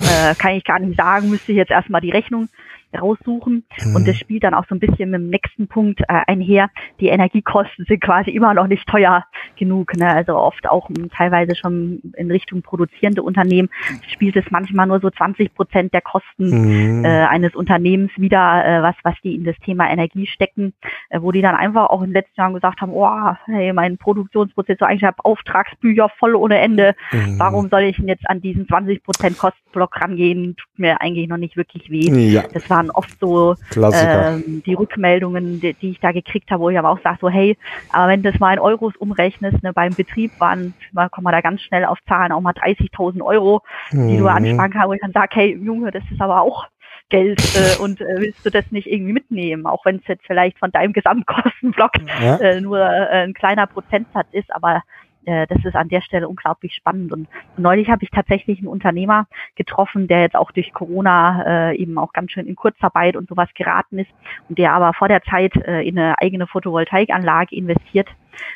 [0.00, 2.48] Äh, kann ich gar nicht sagen, müsste ich jetzt erstmal die Rechnung
[2.96, 3.64] raussuchen.
[3.84, 3.96] Mhm.
[3.96, 6.70] Und das spielt dann auch so ein bisschen mit dem nächsten Punkt äh, einher.
[7.00, 9.24] Die Energiekosten sind quasi immer noch nicht teuer
[9.56, 9.96] genug.
[9.96, 10.08] Ne?
[10.08, 13.68] Also oft auch m, teilweise schon in Richtung produzierende Unternehmen
[14.08, 17.04] spielt es manchmal nur so 20 Prozent der Kosten mhm.
[17.04, 20.74] äh, eines Unternehmens wieder, äh, was, was die in das Thema Energie stecken,
[21.10, 23.98] äh, wo die dann einfach auch in den letzten Jahren gesagt haben, oh, hey, mein
[23.98, 26.94] Produktionsprozess, eigentlich habe Auftragsbücher voll ohne Ende.
[27.12, 27.38] Mhm.
[27.38, 30.56] Warum soll ich denn jetzt an diesen 20 Prozent Kostenblock rangehen?
[30.56, 32.10] Tut mir eigentlich noch nicht wirklich weh.
[32.30, 32.44] Ja.
[32.52, 36.70] Das war waren oft so ähm, die Rückmeldungen, die, die, ich da gekriegt habe, wo
[36.70, 37.56] ich aber auch sage, so hey,
[37.90, 41.32] aber wenn du das mal in Euros umrechnest, ne, beim Betrieb waren, mal kommen wir
[41.32, 43.62] da ganz schnell auf Zahlen, auch mal 30.000 Euro,
[43.92, 44.18] die mhm.
[44.18, 46.66] du ansparen kannst, wo ich dann sage, hey Junge, das ist aber auch
[47.08, 50.58] Geld äh, und äh, willst du das nicht irgendwie mitnehmen, auch wenn es jetzt vielleicht
[50.58, 52.36] von deinem Gesamtkostenblock ja.
[52.38, 54.82] äh, nur äh, ein kleiner Prozentsatz ist, aber
[55.26, 57.12] äh, das ist an der Stelle unglaublich spannend.
[57.12, 61.98] Und neulich habe ich tatsächlich einen Unternehmer getroffen, der jetzt auch durch Corona äh, eben
[61.98, 64.10] auch ganz schön in Kurzarbeit und sowas geraten ist
[64.48, 68.08] und der aber vor der Zeit äh, in eine eigene Photovoltaikanlage investiert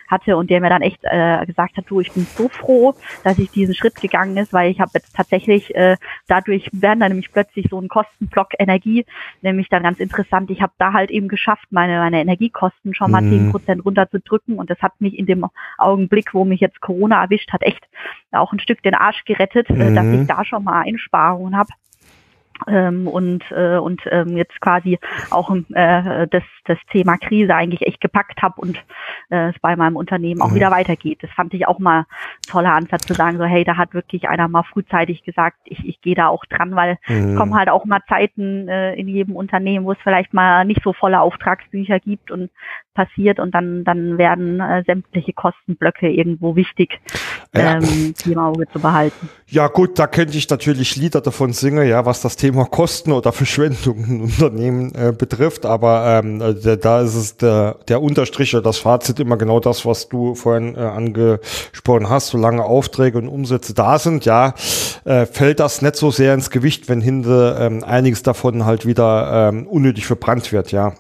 [0.09, 3.39] hatte und der mir dann echt äh, gesagt hat, du, ich bin so froh, dass
[3.39, 5.97] ich diesen Schritt gegangen ist, weil ich habe jetzt tatsächlich äh,
[6.29, 9.07] dadurch werden dann nämlich plötzlich so ein Kostenblock Energie,
[9.43, 13.23] nämlich dann ganz interessant, ich habe da halt eben geschafft, meine, meine Energiekosten schon mal
[13.23, 13.51] zehn mhm.
[13.53, 15.47] Prozent runterzudrücken und das hat mich in dem
[15.79, 17.89] Augenblick, wo mich jetzt Corona erwischt hat, echt
[18.33, 19.95] auch ein Stück den Arsch gerettet, mhm.
[19.95, 20.27] dass ich mhm.
[20.27, 21.71] da schon mal Einsparungen habe
[22.67, 24.99] ähm, und äh, und ähm, jetzt quasi
[25.31, 28.77] auch äh, das das Thema Krise eigentlich echt gepackt habe und
[29.31, 30.57] äh, es bei meinem Unternehmen auch mhm.
[30.57, 31.19] wieder weitergeht.
[31.23, 32.07] Das fand ich auch mal
[32.49, 36.01] toller Ansatz zu sagen, so hey, da hat wirklich einer mal frühzeitig gesagt, ich, ich
[36.01, 37.31] gehe da auch dran, weil mhm.
[37.33, 40.83] es kommen halt auch mal Zeiten äh, in jedem Unternehmen, wo es vielleicht mal nicht
[40.83, 42.51] so volle Auftragsbücher gibt und
[42.95, 47.01] passiert und dann dann werden äh, sämtliche Kostenblöcke irgendwo wichtig,
[47.55, 47.79] ja.
[47.81, 49.29] die im Auge zu behalten.
[49.47, 53.33] Ja gut, da könnte ich natürlich Lieder davon singen, ja, was das Thema Kosten oder
[53.33, 58.63] Verschwendung in Unternehmen äh, betrifft, aber ähm, äh, da ist es der, der Unterstrich oder
[58.63, 62.29] das Fazit immer genau das, was du vorhin äh, angesprochen hast.
[62.29, 64.55] Solange Aufträge und Umsätze da sind, ja,
[65.05, 69.49] äh, fällt das nicht so sehr ins Gewicht, wenn hinter ähm, einiges davon halt wieder
[69.49, 70.93] ähm, unnötig verbrannt wird, ja.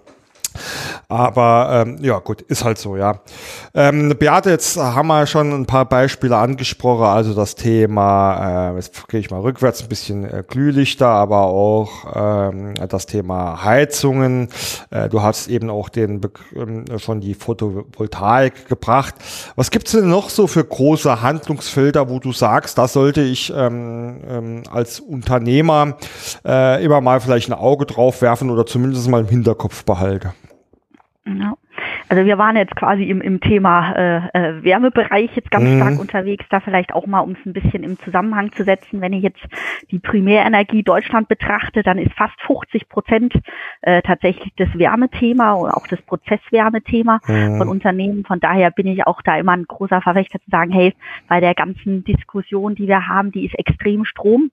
[1.10, 3.16] Aber ähm, ja, gut, ist halt so, ja.
[3.74, 9.08] Ähm, Beate, jetzt haben wir schon ein paar Beispiele angesprochen, also das Thema, äh, jetzt
[9.08, 14.50] gehe ich mal rückwärts, ein bisschen äh, Glühlichter, aber auch ähm, das Thema Heizungen.
[14.90, 19.16] Äh, du hast eben auch den äh, schon die Photovoltaik gebracht.
[19.56, 24.20] Was gibt's denn noch so für große Handlungsfelder, wo du sagst, da sollte ich ähm,
[24.28, 25.96] ähm, als Unternehmer
[26.46, 30.30] äh, immer mal vielleicht ein Auge drauf werfen oder zumindest mal im Hinterkopf behalten?
[31.38, 31.54] Ja.
[32.08, 35.76] Also wir waren jetzt quasi im, im Thema äh, äh, Wärmebereich jetzt ganz mhm.
[35.76, 39.12] stark unterwegs, da vielleicht auch mal, um es ein bisschen im Zusammenhang zu setzen, wenn
[39.12, 39.40] ich jetzt
[39.90, 43.34] die Primärenergie Deutschland betrachte, dann ist fast 50 Prozent
[43.82, 47.58] äh, tatsächlich das Wärmethema und auch das Prozesswärmethema mhm.
[47.58, 48.24] von Unternehmen.
[48.24, 50.94] Von daher bin ich auch da immer ein großer Verfechter zu sagen, hey,
[51.28, 54.50] bei der ganzen Diskussion, die wir haben, die ist extrem Strom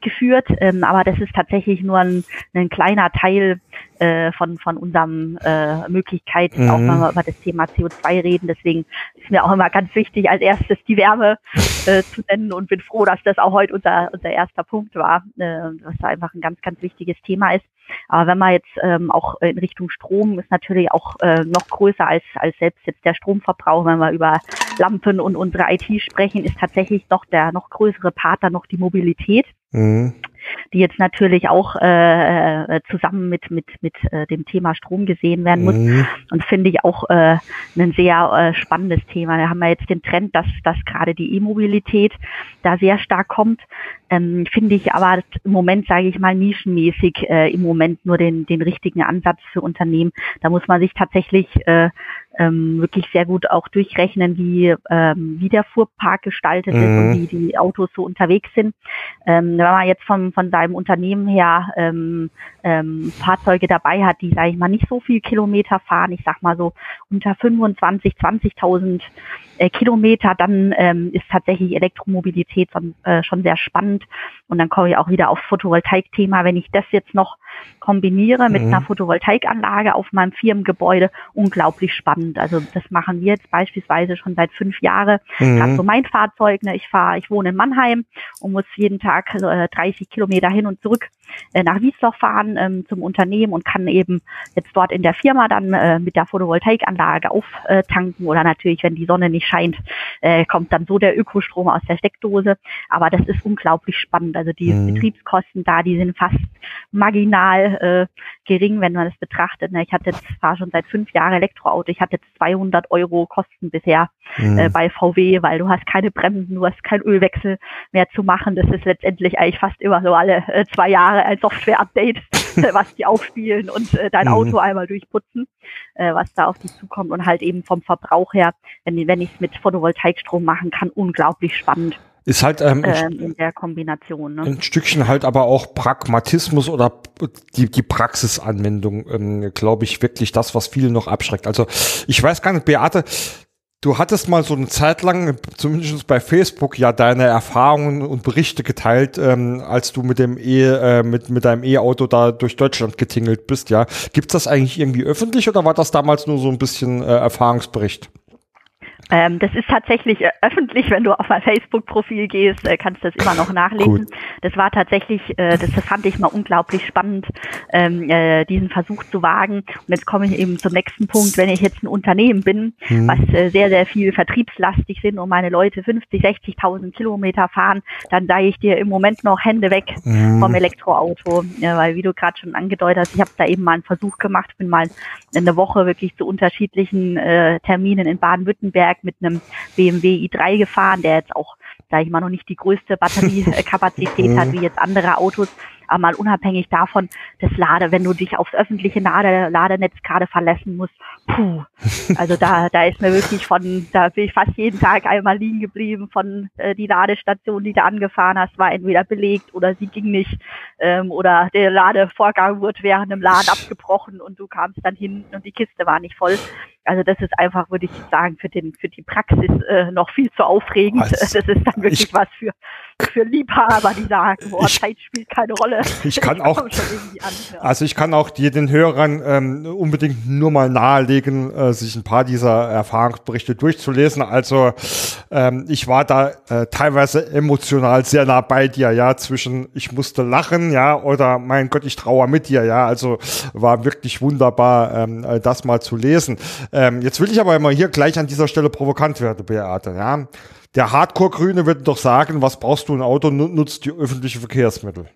[0.00, 3.60] geführt, ähm, aber das ist tatsächlich nur ein, ein kleiner Teil
[3.98, 6.70] äh, von, von unserem äh, Möglichkeiten, mhm.
[6.70, 8.46] auch wenn wir über das Thema CO2 reden.
[8.46, 8.84] Deswegen
[9.14, 11.38] ist mir auch immer ganz wichtig, als erstes die Wärme
[11.86, 15.24] äh, zu nennen und bin froh, dass das auch heute unser, unser erster Punkt war,
[15.38, 17.64] äh, was da einfach ein ganz, ganz wichtiges Thema ist.
[18.08, 22.06] Aber wenn man jetzt ähm, auch in Richtung Strom ist natürlich auch äh, noch größer
[22.06, 24.40] als, als selbst jetzt der Stromverbrauch, wenn wir über
[24.78, 29.46] Lampen und unsere IT sprechen, ist tatsächlich noch der noch größere Partner noch die Mobilität.
[29.70, 30.14] Mhm.
[30.72, 35.64] Die jetzt natürlich auch äh, zusammen mit mit mit äh, dem Thema Strom gesehen werden
[35.64, 36.06] muss mhm.
[36.30, 37.36] und finde ich auch äh,
[37.76, 39.38] ein sehr äh, spannendes Thema.
[39.38, 42.12] Da haben wir jetzt den Trend, dass dass gerade die E-Mobilität
[42.62, 43.60] da sehr stark kommt.
[44.10, 48.46] Ähm, finde ich aber im Moment, sage ich mal, nischenmäßig äh, im Moment nur den
[48.46, 50.12] den richtigen Ansatz für Unternehmen.
[50.40, 51.90] Da muss man sich tatsächlich äh,
[52.38, 56.80] ähm, wirklich sehr gut auch durchrechnen, wie, ähm, wie der Fuhrpark gestaltet mhm.
[56.80, 57.14] ist und mhm.
[57.14, 58.74] wie die Autos so unterwegs sind.
[59.26, 62.30] Ähm, wenn man jetzt von, von seinem Unternehmen her ähm,
[62.64, 66.42] ähm, Fahrzeuge dabei hat, die, sage ich mal, nicht so viel Kilometer fahren, ich sag
[66.42, 66.72] mal so
[67.10, 69.02] unter 25, 20.000
[69.58, 74.04] äh, Kilometer, dann ähm, ist tatsächlich Elektromobilität schon, äh, schon sehr spannend.
[74.48, 76.44] Und dann komme ich auch wieder aufs Photovoltaik-Thema.
[76.44, 77.36] Wenn ich das jetzt noch
[77.80, 78.68] kombiniere mit mhm.
[78.68, 82.38] einer Photovoltaikanlage auf meinem Firmengebäude, unglaublich spannend.
[82.38, 85.18] Also das machen wir jetzt beispielsweise schon seit fünf Jahren.
[85.38, 85.56] Mhm.
[85.56, 88.06] Gerade so mein Fahrzeug, ne, ich fahre, ich wohne in Mannheim
[88.40, 91.08] und muss jeden Tag äh, 30 Kilometer hin und zurück
[91.52, 94.22] äh, nach Wiesloch fahren ähm, zum Unternehmen und kann eben
[94.54, 99.06] jetzt dort in der Firma dann äh, mit der Photovoltaikanlage auftanken oder natürlich, wenn die
[99.06, 99.76] Sonne nicht scheint,
[100.20, 102.56] äh, kommt dann so der Ökostrom aus der Steckdose.
[102.88, 104.36] Aber das ist unglaublich spannend.
[104.36, 104.94] Also die mhm.
[104.94, 106.36] Betriebskosten da, die sind fast
[106.92, 109.72] marginal äh, gering, wenn man das betrachtet.
[109.72, 109.82] Ne?
[109.82, 113.70] Ich hatte jetzt, fahre schon seit fünf Jahren Elektroauto, ich hatte jetzt 200 Euro Kosten
[113.70, 114.58] bisher mhm.
[114.58, 117.58] äh, bei VW, weil du hast keine Bremsen, du hast keinen Ölwechsel
[117.92, 118.56] mehr zu machen.
[118.56, 122.18] Das ist letztendlich eigentlich fast immer so alle äh, zwei Jahre ein Software-Update,
[122.72, 124.34] was die aufspielen und äh, dein mhm.
[124.34, 125.46] Auto einmal durchputzen,
[125.94, 129.30] äh, was da auf dich zukommt und halt eben vom Verbrauch her, wenn, wenn ich
[129.34, 131.98] es mit Photovoltaikstrom machen kann, unglaublich spannend.
[132.26, 134.36] Ist halt ähm, ähm, in der Kombination.
[134.36, 134.42] Ne?
[134.42, 137.02] Ein Stückchen halt aber auch Pragmatismus oder
[137.54, 141.46] die, die Praxisanwendung, ähm, glaube ich, wirklich das, was viele noch abschreckt.
[141.46, 141.66] Also
[142.06, 143.04] ich weiß gar nicht, Beate,
[143.84, 148.62] Du hattest mal so eine Zeit lang, zumindest bei Facebook, ja deine Erfahrungen und Berichte
[148.62, 152.96] geteilt, ähm, als du mit dem E, äh, mit, mit deinem E-Auto da durch Deutschland
[152.96, 153.84] getingelt bist, ja.
[154.14, 158.08] Gibt's das eigentlich irgendwie öffentlich oder war das damals nur so ein bisschen äh, Erfahrungsbericht?
[159.10, 163.10] Ähm, das ist tatsächlich äh, öffentlich, wenn du auf mein Facebook-Profil gehst, äh, kannst du
[163.10, 164.06] das immer noch nachlesen.
[164.08, 164.18] Cool.
[164.42, 167.26] Das war tatsächlich, äh, das, das, fand ich mal unglaublich spannend,
[167.72, 169.58] ähm, äh, diesen Versuch zu wagen.
[169.58, 173.08] Und jetzt komme ich eben zum nächsten Punkt, wenn ich jetzt ein Unternehmen bin, mhm.
[173.08, 178.26] was äh, sehr, sehr viel vertriebslastig sind und meine Leute 50, 60.000 Kilometer fahren, dann
[178.26, 180.40] sage ich dir im Moment noch Hände weg mhm.
[180.40, 183.72] vom Elektroauto, ja, weil wie du gerade schon angedeutet hast, ich habe da eben mal
[183.72, 184.88] einen Versuch gemacht, bin mal
[185.34, 189.40] eine Woche wirklich zu unterschiedlichen äh, Terminen in Baden-Württemberg mit einem
[189.76, 191.56] BMW i3 gefahren, der jetzt auch,
[191.90, 195.48] sage ich mal, noch nicht die größte Batteriekapazität hat wie jetzt andere Autos.
[195.86, 197.08] Aber mal unabhängig davon,
[197.40, 200.94] das Lade, wenn du dich aufs öffentliche Lade, Ladenetz gerade verlassen musst,
[201.26, 201.64] puh.
[202.16, 205.60] Also da, da ist mir wirklich von, da bin ich fast jeden Tag einmal liegen
[205.60, 210.10] geblieben von äh, die Ladestation, die du angefahren hast, war entweder belegt oder sie ging
[210.10, 210.38] nicht
[210.78, 215.44] ähm, oder der Ladevorgang wurde während dem Laden abgebrochen und du kamst dann hin und
[215.44, 216.38] die Kiste war nicht voll.
[216.84, 220.30] Also das ist einfach, würde ich sagen, für den für die Praxis äh, noch viel
[220.32, 221.02] zu aufregend.
[221.02, 222.52] Also, das ist dann wirklich ich, was für
[223.12, 225.80] für Liebhaber, die sagen, boah, ich, Zeit spielt keine Rolle.
[226.04, 227.60] Ich kann auch, an, ja.
[227.60, 232.04] also ich kann auch dir den Hörern ähm, unbedingt nur mal nahelegen, äh, sich ein
[232.04, 234.22] paar dieser Erfahrungsberichte durchzulesen.
[234.22, 234.72] Also
[235.30, 240.22] ähm, ich war da äh, teilweise emotional sehr nah bei dir, ja, zwischen ich musste
[240.22, 242.86] lachen, ja, oder mein Gott, ich trauere mit dir, ja.
[242.86, 243.18] Also
[243.52, 246.38] war wirklich wunderbar, ähm, äh, das mal zu lesen.
[246.74, 250.26] Ähm, jetzt will ich aber immer hier gleich an dieser Stelle provokant werden, Beate, ja.
[250.74, 255.06] Der Hardcore-Grüne wird doch sagen, was brauchst du ein Auto, nutzt die öffentlichen Verkehrsmittel.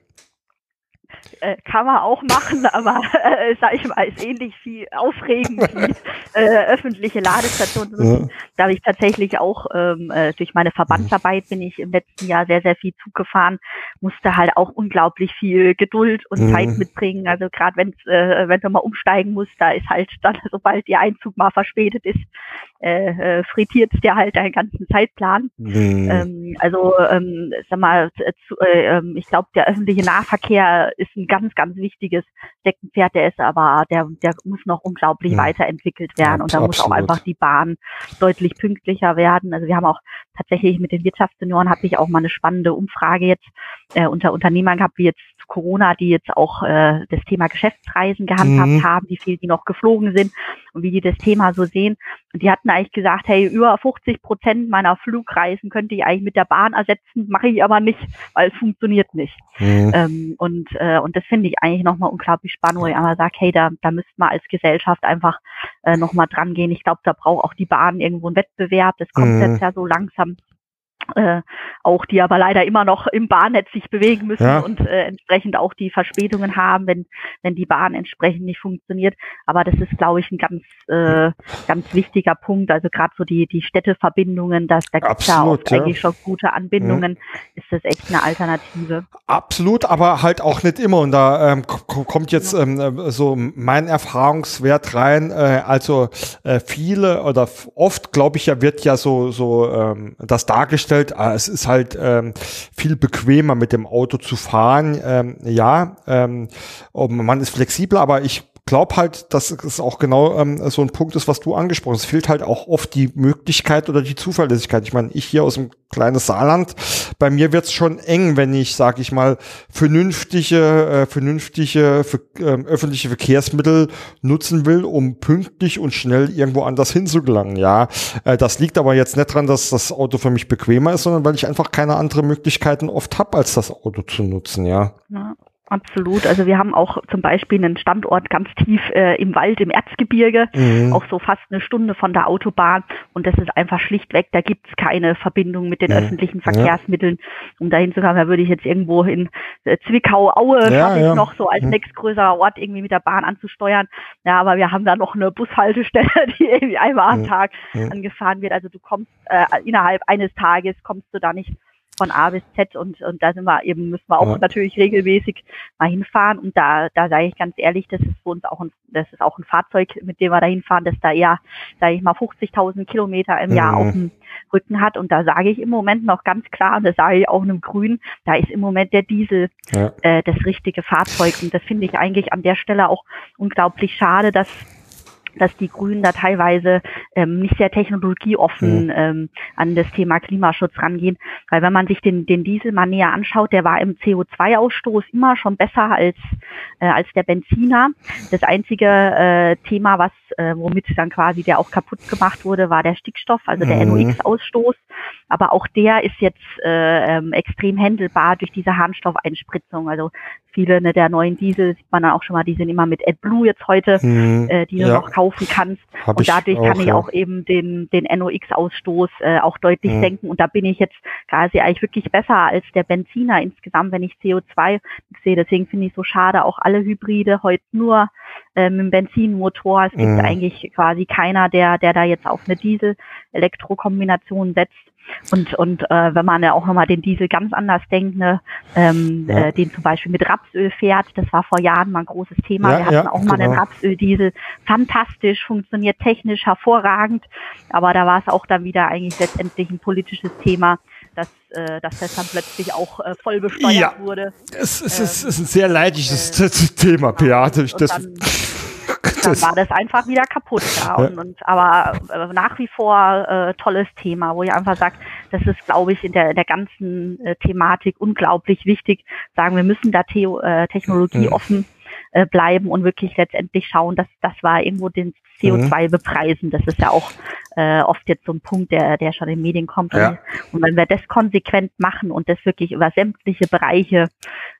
[1.40, 5.94] Äh, kann man auch machen, aber äh, sag ich mal, ist ähnlich viel aufregend wie
[6.34, 8.20] äh, öffentliche Ladestationen.
[8.20, 8.28] Ja.
[8.56, 12.46] Da habe ich tatsächlich auch ähm, äh, durch meine Verbandsarbeit bin ich im letzten Jahr
[12.46, 13.58] sehr, sehr viel Zug gefahren,
[14.00, 16.52] musste halt auch unglaublich viel Geduld und mhm.
[16.52, 17.28] Zeit mitbringen.
[17.28, 21.00] Also gerade wenn äh, wenn du mal umsteigen musst, da ist halt dann, sobald der
[21.00, 22.20] Einzug mal verspätet ist,
[22.80, 25.50] äh, äh, frittiert dir halt deinen ganzen Zeitplan.
[25.56, 26.08] Mhm.
[26.10, 28.10] Ähm, also ähm, sag mal,
[28.46, 32.24] zu, äh, ähm, ich glaube, der öffentliche Nahverkehr ist ein ganz, ganz wichtiges
[32.60, 33.14] Steckenpferd.
[33.14, 35.38] Der ist aber, der, der muss noch unglaublich mhm.
[35.38, 37.76] weiterentwickelt werden ja, und da muss auch einfach die Bahn
[38.20, 39.52] deutlich pünktlicher werden.
[39.52, 40.00] Also wir haben auch
[40.36, 43.46] tatsächlich mit den Wirtschaftssenioren habe ich auch mal eine spannende Umfrage jetzt
[43.94, 48.68] äh, unter Unternehmern gehabt, wie jetzt Corona, die jetzt auch äh, das Thema Geschäftsreisen gehandhabt
[48.68, 48.84] mhm.
[48.84, 50.32] haben, wie viel die noch geflogen sind
[50.72, 51.96] und wie die das Thema so sehen.
[52.32, 56.36] Und die hatten eigentlich gesagt, hey, über 50 Prozent meiner Flugreisen könnte ich eigentlich mit
[56.36, 57.98] der Bahn ersetzen, mache ich aber nicht,
[58.34, 59.36] weil es funktioniert nicht.
[59.58, 59.90] Mhm.
[59.94, 63.34] Ähm, und, äh, und das finde ich eigentlich nochmal unglaublich spannend, wo ich einmal sage,
[63.38, 65.38] hey, da, da müsste man als Gesellschaft einfach
[65.82, 66.70] äh, nochmal dran gehen.
[66.70, 68.96] Ich glaube, da braucht auch die Bahn irgendwo einen Wettbewerb.
[68.98, 69.40] Das kommt mhm.
[69.42, 70.36] jetzt ja so langsam
[71.14, 71.42] äh,
[71.82, 74.60] auch die aber leider immer noch im Bahnnetz sich bewegen müssen ja.
[74.60, 77.06] und äh, entsprechend auch die Verspätungen haben, wenn
[77.42, 79.14] wenn die Bahn entsprechend nicht funktioniert.
[79.46, 81.32] Aber das ist, glaube ich, ein ganz äh,
[81.66, 82.70] ganz wichtiger Punkt.
[82.70, 85.80] Also gerade so die die Städteverbindungen, dass da gibt ja auch ja.
[85.80, 87.18] eigentlich schon gute Anbindungen, mhm.
[87.54, 89.04] ist das echt eine Alternative.
[89.26, 91.00] Absolut, aber halt auch nicht immer.
[91.00, 95.30] Und da ähm, kommt jetzt ähm, so mein Erfahrungswert rein.
[95.30, 96.08] Äh, also
[96.44, 101.34] äh, viele oder oft, glaube ich, ja wird ja so so ähm, das dargestellt ah,
[101.34, 102.34] es ist halt ähm,
[102.76, 105.00] viel bequemer mit dem Auto zu fahren.
[105.02, 106.48] Ähm, ja, ähm,
[106.92, 111.16] man ist flexibler, aber ich glaube halt, dass es auch genau ähm, so ein Punkt
[111.16, 112.04] ist, was du angesprochen hast.
[112.04, 114.84] Es fehlt halt auch oft die Möglichkeit oder die Zuverlässigkeit.
[114.84, 116.74] Ich meine, ich hier aus dem kleinen Saarland,
[117.18, 119.38] bei mir wird's schon eng, wenn ich, sage ich mal,
[119.70, 123.88] vernünftige, äh, vernünftige für, äh, öffentliche Verkehrsmittel
[124.20, 127.56] nutzen will, um pünktlich und schnell irgendwo anders hinzugelangen.
[127.56, 127.88] Ja,
[128.24, 131.24] äh, das liegt aber jetzt nicht dran, dass das Auto für mich bequemer ist, sondern
[131.24, 134.66] weil ich einfach keine andere Möglichkeiten oft habe, als das Auto zu nutzen.
[134.66, 134.92] Ja.
[135.08, 135.34] ja.
[135.70, 136.26] Absolut.
[136.26, 140.48] Also wir haben auch zum Beispiel einen Standort ganz tief äh, im Wald, im Erzgebirge,
[140.54, 140.94] mhm.
[140.94, 142.84] auch so fast eine Stunde von der Autobahn.
[143.12, 145.98] Und das ist einfach schlichtweg, da gibt's keine Verbindung mit den mhm.
[145.98, 147.18] öffentlichen Verkehrsmitteln.
[147.58, 149.28] Um dahin zu kommen, da würde ich jetzt irgendwo in
[149.64, 151.14] äh, Zwickau, Aue, ja, ich ja.
[151.14, 151.70] noch so als mhm.
[151.70, 153.88] nächstgrößerer Ort irgendwie mit der Bahn anzusteuern.
[154.24, 157.26] Ja, aber wir haben da noch eine Bushaltestelle, die irgendwie einmal am mhm.
[157.26, 157.92] Tag mhm.
[157.92, 158.52] angefahren wird.
[158.52, 161.52] Also du kommst äh, innerhalb eines Tages kommst du da nicht
[161.98, 164.38] von A bis Z und, und da sind wir eben, müssen wir auch ja.
[164.38, 165.44] natürlich regelmäßig
[165.78, 166.38] mal hinfahren.
[166.38, 169.20] Und da, da sage ich ganz ehrlich, das ist für uns auch ein, das ist
[169.20, 171.38] auch ein Fahrzeug, mit dem wir da hinfahren, das da eher,
[171.80, 173.78] sage ich mal, 50.000 Kilometer im Jahr mhm.
[173.78, 174.10] auf dem
[174.52, 174.96] Rücken hat.
[174.96, 177.60] Und da sage ich im Moment noch ganz klar, und das sage ich auch einem
[177.60, 179.92] Grün, da ist im Moment der Diesel ja.
[180.02, 181.34] äh, das richtige Fahrzeug.
[181.42, 183.04] Und das finde ich eigentlich an der Stelle auch
[183.36, 184.48] unglaublich schade, dass
[185.38, 186.82] dass die Grünen da teilweise
[187.14, 188.92] ähm, nicht sehr technologieoffen mhm.
[188.94, 191.18] ähm, an das Thema Klimaschutz rangehen.
[191.50, 195.36] Weil wenn man sich den, den Diesel mal näher anschaut, der war im CO2-Ausstoß immer
[195.36, 196.16] schon besser als,
[196.80, 197.90] äh, als der Benziner.
[198.30, 202.82] Das einzige äh, Thema, was äh, womit dann quasi der auch kaputt gemacht wurde, war
[202.82, 204.08] der Stickstoff, also der mhm.
[204.08, 204.76] NOx-Ausstoß.
[205.28, 209.88] Aber auch der ist jetzt äh, ähm, extrem händelbar durch diese Harnstoffeinspritzung.
[209.88, 210.10] Also
[210.52, 213.06] viele ne, der neuen Diesel sieht man dann auch schon mal, die sind immer mit
[213.06, 214.48] AdBlue jetzt heute, mhm.
[214.48, 214.94] äh, die du ja.
[214.94, 215.82] noch kaufen kannst.
[216.04, 216.94] Hab und dadurch auch, kann ich ja.
[216.94, 220.00] auch eben den, den NOx-Ausstoß äh, auch deutlich mhm.
[220.00, 220.28] senken.
[220.28, 220.96] Und da bin ich jetzt
[221.28, 224.80] quasi eigentlich wirklich besser als der Benziner insgesamt, wenn ich CO2
[225.22, 225.36] sehe.
[225.36, 228.08] Deswegen finde ich so schade, auch alle Hybride heute nur
[228.54, 229.84] äh, mit dem Benzinmotor.
[229.84, 230.20] Es gibt mhm.
[230.20, 234.74] eigentlich quasi keiner, der, der da jetzt auf eine Diesel-Elektro-Kombination setzt.
[235.30, 238.40] Und, und äh, wenn man ja auch nochmal den Diesel ganz anders denkt, ne,
[238.74, 239.46] ähm, ja.
[239.46, 242.72] äh, den zum Beispiel mit Rapsöl fährt, das war vor Jahren mal ein großes Thema.
[242.72, 243.50] Ja, Wir hatten ja, auch mal genau.
[243.50, 244.32] einen Rapsöldiesel.
[244.66, 247.24] Fantastisch, funktioniert technisch hervorragend,
[247.70, 250.78] aber da war es auch dann wieder eigentlich letztendlich ein politisches Thema,
[251.14, 253.94] dass, äh, dass das dann plötzlich auch äh, voll besteuert ja.
[253.98, 254.32] wurde.
[254.52, 257.64] Es, es, ähm, ist, es ist ein sehr leidiges äh, Thema, Beate.
[257.64, 258.14] Dann,
[259.22, 260.62] dann war das einfach wieder kaputt.
[260.84, 260.94] Ja.
[260.96, 264.96] Und, und aber äh, nach wie vor äh, tolles Thema, wo ich einfach sage,
[265.30, 269.04] das ist, glaube ich, in der, der ganzen äh, Thematik unglaublich wichtig.
[269.36, 271.32] Sagen, wir müssen da Theo, äh, Technologie mhm.
[271.32, 271.64] offen
[272.12, 275.90] äh, bleiben und wirklich letztendlich schauen, dass das war irgendwo den CO2 mhm.
[275.90, 276.50] bepreisen.
[276.50, 277.10] Das ist ja auch
[277.56, 279.92] äh, oft jetzt so ein Punkt, der, der schon in Medien kommt.
[279.94, 280.18] Ja.
[280.52, 284.08] Und wenn wir das konsequent machen und das wirklich über sämtliche Bereiche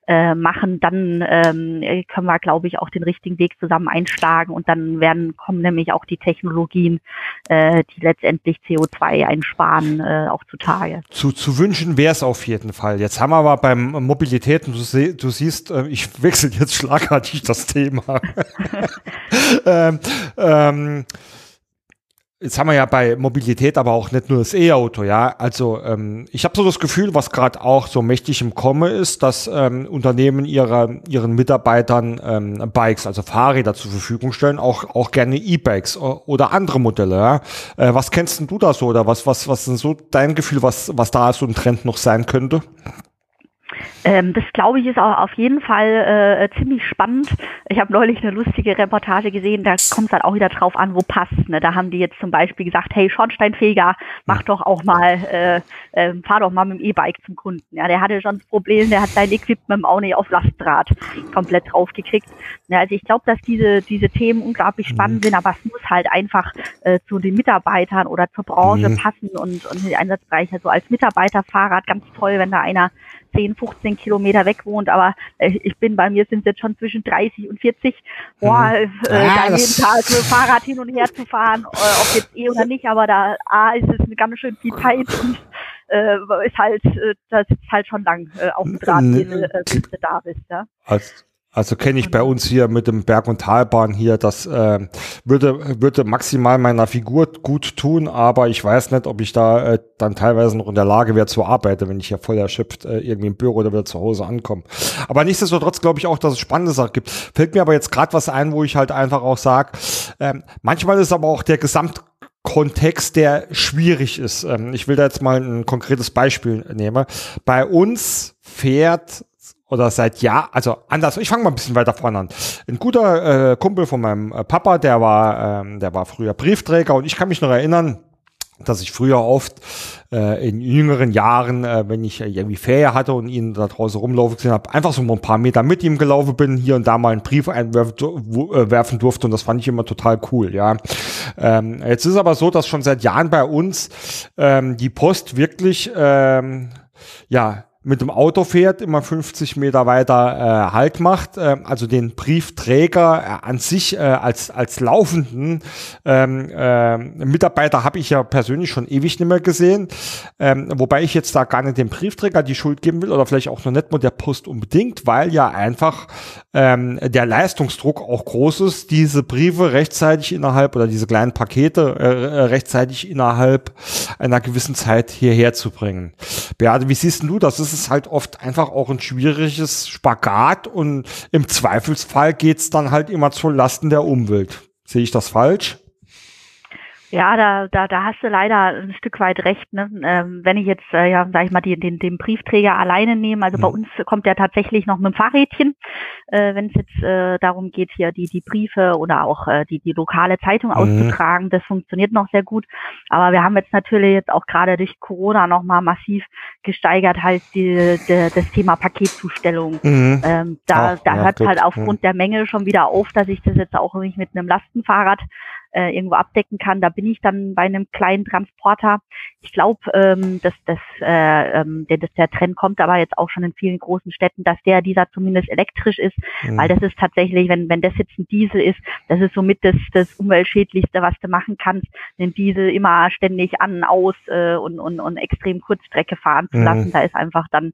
[0.09, 4.67] äh, machen, dann ähm, können wir, glaube ich, auch den richtigen Weg zusammen einschlagen und
[4.67, 6.99] dann werden kommen nämlich auch die Technologien,
[7.47, 11.01] äh, die letztendlich CO2 einsparen, äh, auch zutage.
[11.11, 12.99] Zu, zu wünschen wäre es auf jeden Fall.
[12.99, 17.43] Jetzt haben wir aber beim Mobilität, du, sie, du siehst, äh, ich wechsle jetzt schlagartig
[17.43, 18.19] das Thema.
[19.67, 19.99] ähm,
[20.37, 21.05] ähm,
[22.41, 25.35] Jetzt haben wir ja bei Mobilität aber auch nicht nur das E-Auto, ja.
[25.37, 29.23] Also ähm, ich habe so das Gefühl, was gerade auch so mächtig im Komme ist,
[29.23, 35.11] dass ähm, Unternehmen ihre, ihren Mitarbeitern ähm, Bikes, also Fahrräder zur Verfügung stellen, auch, auch
[35.11, 37.17] gerne E-Bikes oder andere Modelle.
[37.17, 37.41] Ja?
[37.75, 40.63] Äh, was kennst denn du da so oder was, was, was ist so dein Gefühl,
[40.63, 42.61] was, was da so ein Trend noch sein könnte?
[44.03, 47.29] Ähm, das glaube ich ist auch auf jeden Fall äh, ziemlich spannend.
[47.69, 50.95] Ich habe neulich eine lustige Reportage gesehen, da kommt es halt auch wieder drauf an,
[50.95, 51.49] wo passt.
[51.49, 51.59] Ne?
[51.59, 55.61] Da haben die jetzt zum Beispiel gesagt, hey Schornsteinfeger, mach doch auch mal, äh,
[55.91, 57.63] äh, fahr doch mal mit dem E-Bike zum Kunden.
[57.75, 60.89] Ja, der hatte schon das Problem, der hat sein Equipment auch nicht auf Lastdraht
[61.33, 62.27] komplett draufgekriegt.
[62.67, 65.23] Ja, also ich glaube, dass diese diese Themen unglaublich spannend mhm.
[65.23, 66.51] sind, aber es muss halt einfach
[66.81, 68.97] äh, zu den Mitarbeitern oder zur Branche mhm.
[68.97, 70.55] passen und, und die Einsatzbereiche.
[70.55, 72.91] Also als Mitarbeiterfahrrad ganz toll, wenn da einer
[73.35, 77.03] 10, 15 Kilometer weg wohnt, aber äh, ich bin bei mir sind jetzt schon zwischen
[77.03, 77.95] 30 und 40.
[78.39, 78.91] Boah, mhm.
[79.09, 82.15] äh, ja, da jeden Tag mit dem Fahrrad hin und her zu fahren, äh, ob
[82.15, 85.37] jetzt eh oder nicht, aber da A ist es eine ganz schön viel Zeit und
[85.89, 89.63] äh, ist halt, äh, das ist halt schon lang äh, auf dem Draht, bis, äh,
[89.65, 90.41] du da bist.
[90.49, 90.65] Ja?
[90.85, 94.87] Als also kenne ich bei uns hier mit dem Berg- und Talbahn hier, das äh,
[95.25, 99.79] würde, würde maximal meiner Figur gut tun, aber ich weiß nicht, ob ich da äh,
[99.97, 102.99] dann teilweise noch in der Lage wäre zu arbeiten, wenn ich hier voll erschöpft äh,
[102.99, 104.63] irgendwie im Büro oder wieder zu Hause ankomme.
[105.07, 107.09] Aber nichtsdestotrotz glaube ich auch, dass es spannende Sachen gibt.
[107.09, 109.71] Fällt mir aber jetzt gerade was ein, wo ich halt einfach auch sage,
[110.19, 112.03] ähm, manchmal ist aber auch der Gesamt
[112.43, 114.43] Kontext, der schwierig ist.
[114.43, 117.05] Ähm, ich will da jetzt mal ein konkretes Beispiel nehmen.
[117.43, 119.25] Bei uns fährt
[119.69, 122.29] oder seit Jahr, also anders, ich fange mal ein bisschen weiter vorne an.
[122.67, 126.95] Ein guter äh, Kumpel von meinem äh, Papa, der war, ähm, der war früher Briefträger
[126.95, 127.99] und ich kann mich noch erinnern,
[128.65, 129.61] dass ich früher oft
[130.11, 134.35] äh, in jüngeren Jahren, äh, wenn ich irgendwie Ferien hatte und ihn da draußen rumlaufen
[134.35, 137.11] gesehen habe, einfach so ein paar Meter mit ihm gelaufen bin, hier und da mal
[137.11, 140.75] einen Brief einwerfen äh, durfte und das fand ich immer total cool, ja.
[141.37, 143.89] Ähm, jetzt ist aber so, dass schon seit Jahren bei uns
[144.37, 146.69] ähm, die Post wirklich ähm,
[147.29, 152.15] ja mit dem Auto fährt, immer 50 Meter weiter äh, Halt macht, äh, also den
[152.15, 155.63] Briefträger äh, an sich äh, als, als laufenden
[156.05, 159.87] ähm, äh, Mitarbeiter habe ich ja persönlich schon ewig nicht mehr gesehen,
[160.37, 163.49] ähm, wobei ich jetzt da gar nicht dem Briefträger die Schuld geben will oder vielleicht
[163.49, 166.07] auch noch nicht mal der Post unbedingt, weil ja einfach
[166.53, 172.41] ähm, der Leistungsdruck auch groß ist, diese Briefe rechtzeitig innerhalb oder diese kleinen Pakete äh,
[172.43, 173.71] rechtzeitig innerhalb
[174.17, 176.13] einer gewissen Zeit hierher zu bringen.
[176.57, 177.59] Beate, wie siehst du das?
[177.59, 183.09] Ist es halt oft einfach auch ein schwieriges Spagat und im Zweifelsfall geht's dann halt
[183.09, 184.61] immer zu Lasten der Umwelt.
[184.85, 185.77] Sehe ich das falsch?
[187.11, 189.71] Ja, da, da, da hast du leider ein Stück weit recht.
[189.73, 189.89] Ne?
[190.03, 193.43] Ähm, wenn ich jetzt, äh, ja, sag ich mal, die, den, den Briefträger alleine nehme,
[193.43, 193.61] also mhm.
[193.61, 195.75] bei uns kommt der tatsächlich noch mit dem Fahrrädchen,
[196.27, 199.79] äh, wenn es jetzt äh, darum geht, hier die, die Briefe oder auch äh, die,
[199.79, 200.77] die lokale Zeitung mhm.
[200.77, 202.65] auszutragen, das funktioniert noch sehr gut.
[203.09, 206.23] Aber wir haben jetzt natürlich jetzt auch gerade durch Corona nochmal massiv
[206.63, 209.79] gesteigert halt die, die, das Thema Paketzustellung.
[209.81, 210.21] Mhm.
[210.23, 211.47] Ähm, da Ach, da ja, hört gut.
[211.47, 212.03] halt aufgrund mhm.
[212.03, 215.19] der Menge schon wieder auf, dass ich das jetzt auch nicht mit einem Lastenfahrrad
[215.71, 216.81] äh, irgendwo abdecken kann.
[216.81, 219.01] Da bin ich dann bei einem kleinen Transporter.
[219.41, 223.29] Ich glaube, ähm, dass, dass, äh, ähm, der, dass der Trend kommt aber jetzt auch
[223.29, 226.57] schon in vielen großen Städten, dass der dieser zumindest elektrisch ist, mhm.
[226.57, 229.75] weil das ist tatsächlich, wenn, wenn das jetzt ein Diesel ist, das ist somit das,
[229.93, 234.99] das umweltschädlichste, was du machen kannst, den Diesel immer ständig an, aus äh, und, und,
[234.99, 236.87] und extrem Kurzstrecke fahren zu lassen.
[236.87, 236.91] Mhm.
[236.91, 237.73] Da ist einfach dann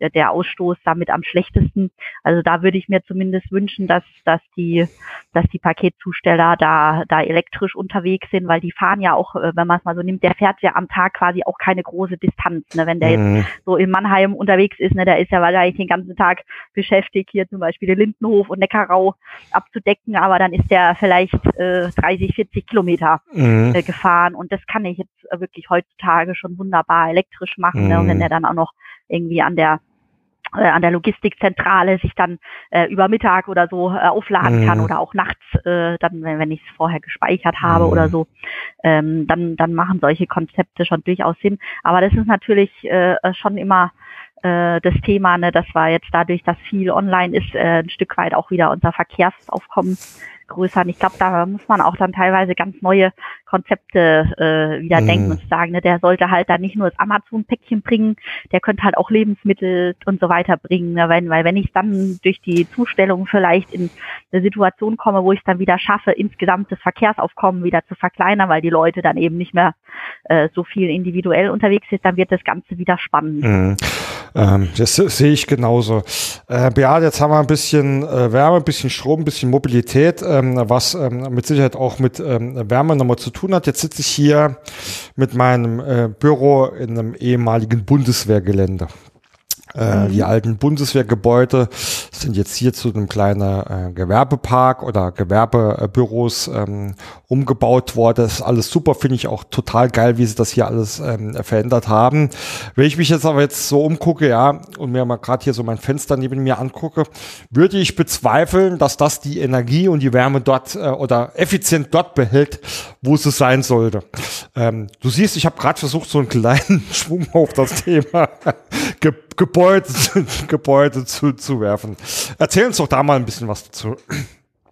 [0.00, 1.90] der, der Ausstoß damit am schlechtesten.
[2.22, 4.86] Also da würde ich mir zumindest wünschen, dass, dass die,
[5.32, 9.66] dass die Paketzusteller da, da elektrisch unterwegs sind, weil die fahren ja auch, äh, wenn
[9.66, 12.74] man es mal so nimmt, der fährt ja am Tag quasi auch keine große Distanz.
[12.74, 12.86] Ne?
[12.86, 13.36] Wenn der mhm.
[13.36, 16.42] jetzt so in Mannheim unterwegs ist, ne, der ist ja wahrscheinlich den ganzen Tag
[16.74, 19.14] beschäftigt, hier zum Beispiel den Lindenhof und Neckarau
[19.50, 23.72] abzudecken, aber dann ist der vielleicht äh, 30, 40 Kilometer mhm.
[23.74, 27.84] äh, gefahren und das kann ich jetzt wirklich heutzutage schon wunderbar elektrisch machen.
[27.84, 27.88] Mhm.
[27.88, 28.00] Ne?
[28.00, 28.22] Und wenn mhm.
[28.22, 28.72] er dann auch noch
[29.08, 29.80] irgendwie an der
[30.60, 32.38] an der Logistikzentrale sich dann
[32.70, 34.66] äh, über Mittag oder so äh, aufladen mhm.
[34.66, 37.90] kann oder auch nachts, äh, dann wenn, wenn ich es vorher gespeichert habe mhm.
[37.90, 38.26] oder so,
[38.82, 41.58] ähm, dann dann machen solche Konzepte schon durchaus Sinn.
[41.82, 43.92] Aber das ist natürlich äh, schon immer
[44.42, 48.16] äh, das Thema, ne, dass wir jetzt dadurch, dass viel online ist, äh, ein Stück
[48.16, 49.96] weit auch wieder unser Verkehrsaufkommen
[50.46, 50.88] vergrößern.
[50.88, 53.12] Ich glaube, da muss man auch dann teilweise ganz neue
[53.44, 55.06] Konzepte äh, wieder mhm.
[55.06, 58.16] denken und sagen, ne, der sollte halt dann nicht nur das Amazon-Päckchen bringen,
[58.52, 60.94] der könnte halt auch Lebensmittel und so weiter bringen.
[60.94, 63.90] Ne, weil, weil wenn ich dann durch die Zustellung vielleicht in
[64.32, 68.48] eine Situation komme, wo ich es dann wieder schaffe, insgesamt das Verkehrsaufkommen wieder zu verkleinern,
[68.48, 69.74] weil die Leute dann eben nicht mehr
[70.24, 73.44] äh, so viel individuell unterwegs sind, dann wird das Ganze wieder spannend.
[73.44, 73.76] Mhm.
[74.36, 76.02] Ähm, das sehe ich genauso.
[76.46, 80.20] Äh, Beate, jetzt haben wir ein bisschen äh, Wärme, ein bisschen Strom, ein bisschen Mobilität,
[80.38, 83.66] ähm, was ähm, mit Sicherheit auch mit ähm, Wärme nochmal zu tun hat.
[83.66, 84.58] Jetzt sitze ich hier
[85.14, 88.88] mit meinem äh, Büro in einem ehemaligen Bundeswehrgelände.
[89.74, 90.24] Äh, die mhm.
[90.24, 91.68] alten Bundeswehrgebäude
[92.10, 96.94] sind jetzt hier zu einem kleinen äh, Gewerbepark oder Gewerbebüros ähm,
[97.28, 98.24] umgebaut worden.
[98.24, 101.34] Das ist alles super, finde ich auch total geil, wie sie das hier alles ähm,
[101.42, 102.30] verändert haben.
[102.74, 105.62] Wenn ich mich jetzt aber jetzt so umgucke, ja, und mir mal gerade hier so
[105.62, 107.04] mein Fenster neben mir angucke,
[107.50, 112.14] würde ich bezweifeln, dass das die Energie und die Wärme dort äh, oder effizient dort
[112.14, 112.60] behält,
[113.02, 114.04] wo es sein sollte.
[114.54, 118.28] Ähm, du siehst, ich habe gerade versucht, so einen kleinen Schwung auf das Thema
[119.00, 119.86] Ge Gebäude,
[120.48, 121.96] Gebäude zu, zu werfen.
[122.38, 123.96] Erzähl uns doch da mal ein bisschen was dazu.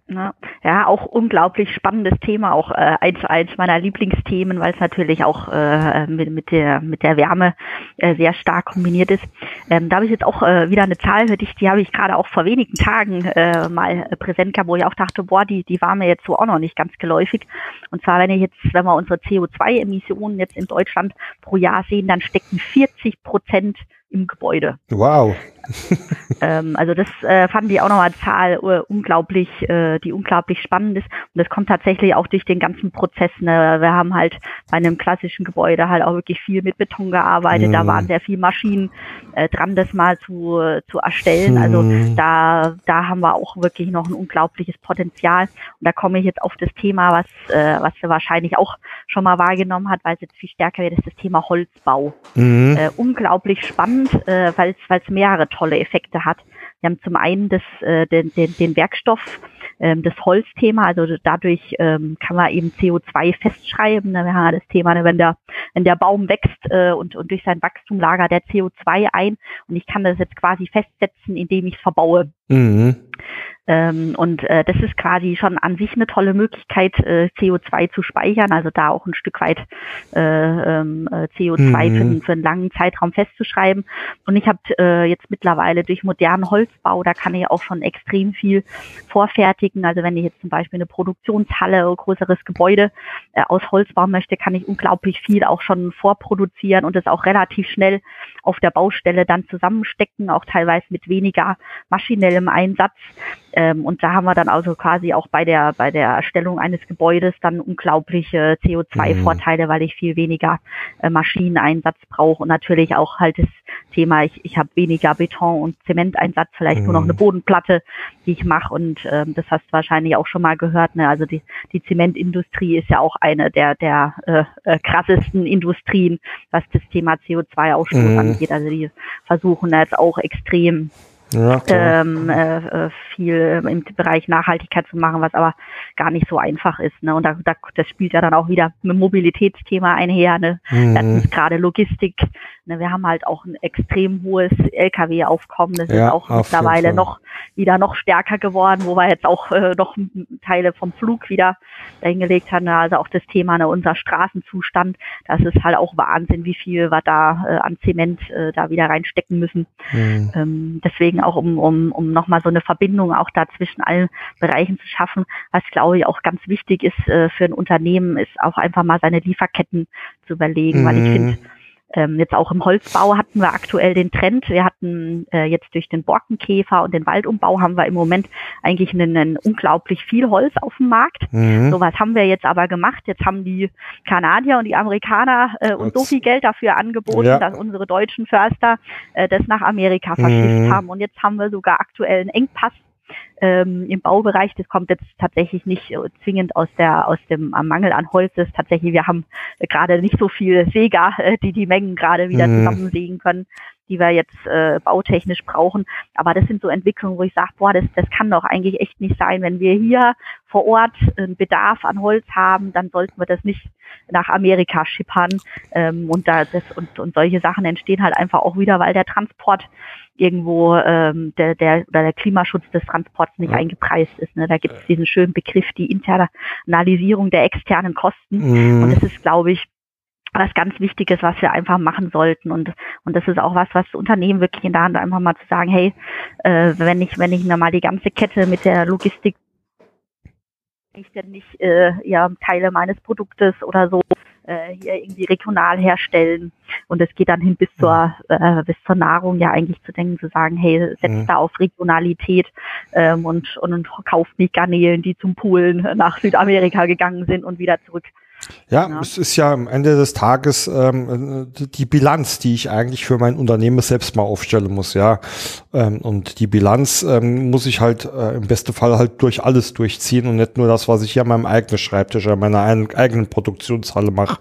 [0.07, 5.23] Ja, Ja, auch unglaublich spannendes Thema, auch äh, eins, eins meiner Lieblingsthemen, weil es natürlich
[5.23, 7.55] auch äh, mit, mit, der, mit der Wärme
[7.97, 9.23] äh, sehr stark kombiniert ist.
[9.67, 11.91] Ähm, da habe ich jetzt auch äh, wieder eine Zahl für dich, die habe ich
[11.91, 15.63] gerade auch vor wenigen Tagen äh, mal präsent gehabt, wo ich auch dachte, boah, die,
[15.63, 17.47] die war mir jetzt so auch noch nicht ganz geläufig.
[17.89, 22.07] Und zwar, wenn ich jetzt, wenn wir unsere CO2-Emissionen jetzt in Deutschland pro Jahr sehen,
[22.07, 23.77] dann stecken 40 Prozent
[24.11, 24.77] im Gebäude.
[24.89, 25.35] Wow.
[26.41, 30.97] ähm, also das äh, fanden die auch nochmal Zahl uh, unglaublich, äh, die unglaublich spannend
[30.97, 31.07] ist.
[31.33, 33.31] Und das kommt tatsächlich auch durch den ganzen Prozess.
[33.39, 33.77] Ne?
[33.79, 34.37] Wir haben halt
[34.69, 37.69] bei einem klassischen Gebäude halt auch wirklich viel mit Beton gearbeitet.
[37.69, 37.73] Mm.
[37.73, 37.87] Da mhm.
[37.87, 38.91] waren sehr viele Maschinen
[39.33, 40.59] äh, dran, das mal zu,
[40.89, 41.55] zu erstellen.
[41.55, 41.57] Mm.
[41.57, 42.15] Also mhm.
[42.15, 45.43] da, da haben wir auch wirklich noch ein unglaubliches Potenzial.
[45.43, 49.23] Und da komme ich jetzt auf das Thema, was, äh, was wir wahrscheinlich auch schon
[49.23, 52.13] mal wahrgenommen hat, weil es jetzt viel stärker wird, ist das Thema Holzbau.
[52.35, 52.77] Mhm.
[52.77, 56.37] Äh, unglaublich spannend, äh, weil es mehrere tolle Effekte hat.
[56.81, 59.19] Wir haben zum einen das, äh, den, den, den Werkstoff,
[59.79, 64.11] ähm, das Holzthema, also dadurch ähm, kann man eben CO2 festschreiben.
[64.11, 64.25] Ne?
[64.25, 65.37] Wir haben das Thema, ne, wenn der,
[65.73, 69.37] wenn der Baum wächst äh, und, und durch sein Wachstum lagert der CO2 ein
[69.67, 72.31] und ich kann das jetzt quasi festsetzen, indem ich es verbaue.
[72.47, 72.95] Mhm.
[73.67, 78.03] Ähm, und äh, das ist quasi schon an sich eine tolle Möglichkeit, äh, CO2 zu
[78.03, 79.57] speichern, also da auch ein Stück weit
[80.15, 82.19] äh, ähm, äh, CO2 mhm.
[82.19, 83.85] für, für, einen langen Zeitraum festzuschreiben.
[84.27, 88.33] Und ich habe äh, jetzt mittlerweile durch modernen Holzbau, da kann ich auch schon extrem
[88.33, 88.63] viel
[89.07, 89.83] vorfertigen.
[89.83, 92.91] Also wenn ich jetzt zum Beispiel eine Produktionshalle oder größeres Gebäude
[93.33, 97.25] äh, aus Holz bauen möchte, kann ich unglaublich viel auch schon vorproduzieren und das auch
[97.25, 98.01] relativ schnell
[98.43, 101.57] auf der Baustelle dann zusammenstecken, auch teilweise mit weniger
[101.89, 102.93] maschinellem Einsatz.
[103.55, 106.85] Ähm, und da haben wir dann also quasi auch bei der, bei der Erstellung eines
[106.87, 109.69] Gebäudes dann unglaubliche CO2-Vorteile, mhm.
[109.69, 110.59] weil ich viel weniger
[111.01, 113.47] äh, Maschineneinsatz brauche und natürlich auch halt das
[113.93, 116.85] Thema, ich, ich habe weniger Beton- und Zementeinsatz, vielleicht mhm.
[116.85, 117.17] nur noch eine mhm.
[117.17, 117.81] Bodenplatte,
[118.25, 120.97] die ich mache und ähm, das hast du wahrscheinlich auch schon mal gehört.
[120.97, 121.07] Ne?
[121.07, 121.41] Also die,
[121.71, 126.19] die Zementindustrie ist ja auch eine der, der äh, äh, krassesten Industrien,
[126.51, 128.19] was das Thema CO2-Ausstoß mhm.
[128.19, 128.51] angeht.
[128.51, 128.91] Also die
[129.25, 130.89] versuchen jetzt auch extrem
[131.35, 135.53] ja, ähm, äh, äh, viel im Bereich Nachhaltigkeit zu machen, was aber
[135.95, 137.01] gar nicht so einfach ist.
[137.01, 137.13] Ne?
[137.13, 140.39] Und da, da, das spielt ja dann auch wieder mit Mobilitätsthema einher.
[140.39, 140.59] Ne?
[140.69, 141.23] Mhm.
[141.29, 142.15] gerade Logistik.
[142.65, 142.79] Ne?
[142.79, 145.75] Wir haben halt auch ein extrem hohes Lkw-Aufkommen.
[145.75, 147.19] Das ja, ist auch mittlerweile noch
[147.55, 149.95] wieder noch stärker geworden, wo wir jetzt auch äh, noch
[150.45, 151.57] Teile vom Flug wieder
[152.01, 152.67] dahingelegt haben.
[152.67, 154.97] Also auch das Thema ne, unser Straßenzustand.
[155.27, 158.89] Das ist halt auch Wahnsinn, wie viel wir da äh, an Zement äh, da wieder
[158.89, 159.67] reinstecken müssen.
[159.91, 160.31] Mhm.
[160.35, 164.09] Ähm, deswegen auch um, um, um nochmal so eine Verbindung auch da zwischen allen
[164.39, 165.25] Bereichen zu schaffen.
[165.51, 168.99] Was glaube ich auch ganz wichtig ist äh, für ein Unternehmen, ist auch einfach mal
[169.01, 169.87] seine Lieferketten
[170.27, 170.85] zu überlegen, mhm.
[170.85, 171.13] weil ich mhm.
[171.13, 171.37] finde,
[171.95, 174.49] ähm, jetzt auch im Holzbau hatten wir aktuell den Trend.
[174.49, 178.29] Wir hatten äh, jetzt durch den Borkenkäfer und den Waldumbau haben wir im Moment
[178.61, 181.23] eigentlich einen, einen unglaublich viel Holz auf dem Markt.
[181.31, 181.71] Mhm.
[181.71, 183.03] So was haben wir jetzt aber gemacht.
[183.05, 183.69] Jetzt haben die
[184.07, 187.39] Kanadier und die Amerikaner äh, uns so viel Geld dafür angeboten, ja.
[187.39, 188.77] dass unsere deutschen Förster
[189.13, 190.73] äh, das nach Amerika verschifft mhm.
[190.73, 190.89] haben.
[190.89, 192.73] Und jetzt haben wir sogar aktuell einen Engpass
[193.41, 194.53] ähm, im Baubereich.
[194.57, 198.31] Das kommt jetzt tatsächlich nicht äh, zwingend aus der aus dem Mangel an Holz.
[198.35, 199.25] Das ist tatsächlich, wir haben
[199.59, 202.59] äh, gerade nicht so viele Säger, äh, die die Mengen gerade wieder mhm.
[202.59, 203.45] zusammensägen können,
[203.89, 205.85] die wir jetzt äh, bautechnisch brauchen.
[206.15, 208.99] Aber das sind so Entwicklungen, wo ich sage, boah, das, das kann doch eigentlich echt
[208.99, 209.41] nicht sein.
[209.41, 210.13] Wenn wir hier
[210.45, 213.67] vor Ort einen Bedarf an Holz haben, dann sollten wir das nicht
[214.09, 215.29] nach Amerika schippern.
[215.71, 219.05] Ähm, und da das und, und solche Sachen entstehen halt einfach auch wieder, weil der
[219.05, 219.63] Transport
[220.17, 223.57] irgendwo ähm, der, der oder der Klimaschutz des Transports nicht ja.
[223.57, 224.35] eingepreist ist.
[224.35, 224.47] Ne?
[224.47, 228.37] Da gibt es diesen schönen Begriff, die Internalisierung der externen Kosten.
[228.37, 228.83] Mhm.
[228.83, 229.65] Und das ist, glaube ich,
[230.39, 232.51] was ganz Wichtiges, was wir einfach machen sollten.
[232.51, 232.73] Und,
[233.03, 235.69] und das ist auch was, was Unternehmen wirklich in der Hand einfach mal zu sagen,
[235.69, 235.93] hey,
[236.43, 239.35] äh, wenn ich, wenn ich mir mal die ganze Kette mit der Logistik
[240.97, 244.01] ich denn nicht äh, ja, Teile meines Produktes oder so
[244.47, 246.51] äh, hier irgendwie regional herstellen.
[246.87, 250.19] Und es geht dann hin bis zur, äh, bis zur Nahrung ja eigentlich zu denken,
[250.19, 251.27] zu sagen, hey, setzt mhm.
[251.27, 252.47] da auf Regionalität
[252.93, 257.59] ähm, und, und, und kauft nicht Garnelen, die zum Poolen nach Südamerika gegangen sind und
[257.59, 258.05] wieder zurück
[258.69, 263.05] ja, ja, es ist ja am Ende des Tages ähm, die Bilanz, die ich eigentlich
[263.05, 265.19] für mein Unternehmen selbst mal aufstellen muss, ja.
[265.73, 269.73] Ähm, und die Bilanz ähm, muss ich halt äh, im besten Fall halt durch alles
[269.73, 273.27] durchziehen und nicht nur das, was ich hier an meinem eigenen Schreibtisch, an meiner eigenen
[273.27, 274.39] Produktionshalle mache.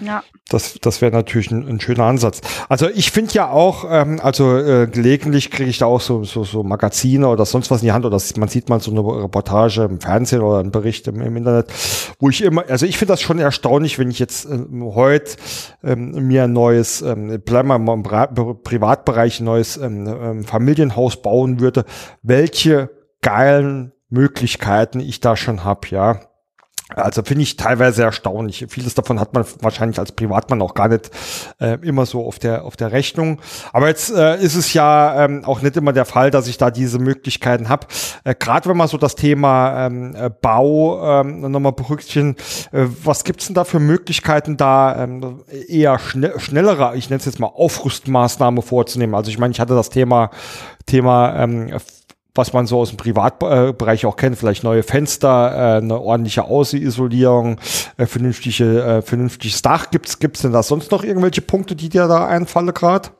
[0.00, 0.22] Ja.
[0.48, 2.40] Das, das wäre natürlich ein, ein, schöner Ansatz.
[2.68, 6.44] Also ich finde ja auch, ähm, also äh, gelegentlich kriege ich da auch so, so,
[6.44, 9.84] so Magazine oder sonst was in die Hand oder man sieht mal so eine Reportage
[9.84, 11.72] im Fernsehen oder einen Bericht im, im Internet,
[12.18, 15.36] wo ich immer, also ich finde das schon erstaunlich, wenn ich jetzt äh, heute
[15.82, 21.22] ähm, mir ein neues, ähm, bleiben wir mal im Privatbereich, ein neues ähm, ähm, Familienhaus
[21.22, 21.84] bauen würde,
[22.22, 22.90] welche
[23.22, 26.20] geilen Möglichkeiten ich da schon habe, ja.
[26.96, 28.66] Also finde ich teilweise erstaunlich.
[28.68, 31.10] Vieles davon hat man wahrscheinlich als Privatmann auch gar nicht
[31.60, 33.40] äh, immer so auf der auf der Rechnung.
[33.72, 36.70] Aber jetzt äh, ist es ja ähm, auch nicht immer der Fall, dass ich da
[36.70, 37.86] diese Möglichkeiten habe.
[38.24, 42.36] Äh, Gerade wenn man so das Thema ähm, äh, Bau ähm, nochmal berücksichtigen,
[42.72, 47.26] äh, was gibt's denn da für Möglichkeiten, da ähm, eher schne schnellere, ich nenne es
[47.26, 49.14] jetzt mal Aufrüstmaßnahme vorzunehmen?
[49.14, 50.30] Also ich meine, ich hatte das Thema
[50.86, 51.72] Thema ähm,
[52.34, 57.60] was man so aus dem Privatbereich auch kennt, vielleicht neue Fenster, äh, eine ordentliche Außenisolierung,
[57.96, 59.90] äh, vernünftige, äh, vernünftiges Dach.
[59.90, 63.10] Gibt's gibt's denn da sonst noch irgendwelche Punkte, die dir da einfallen gerade?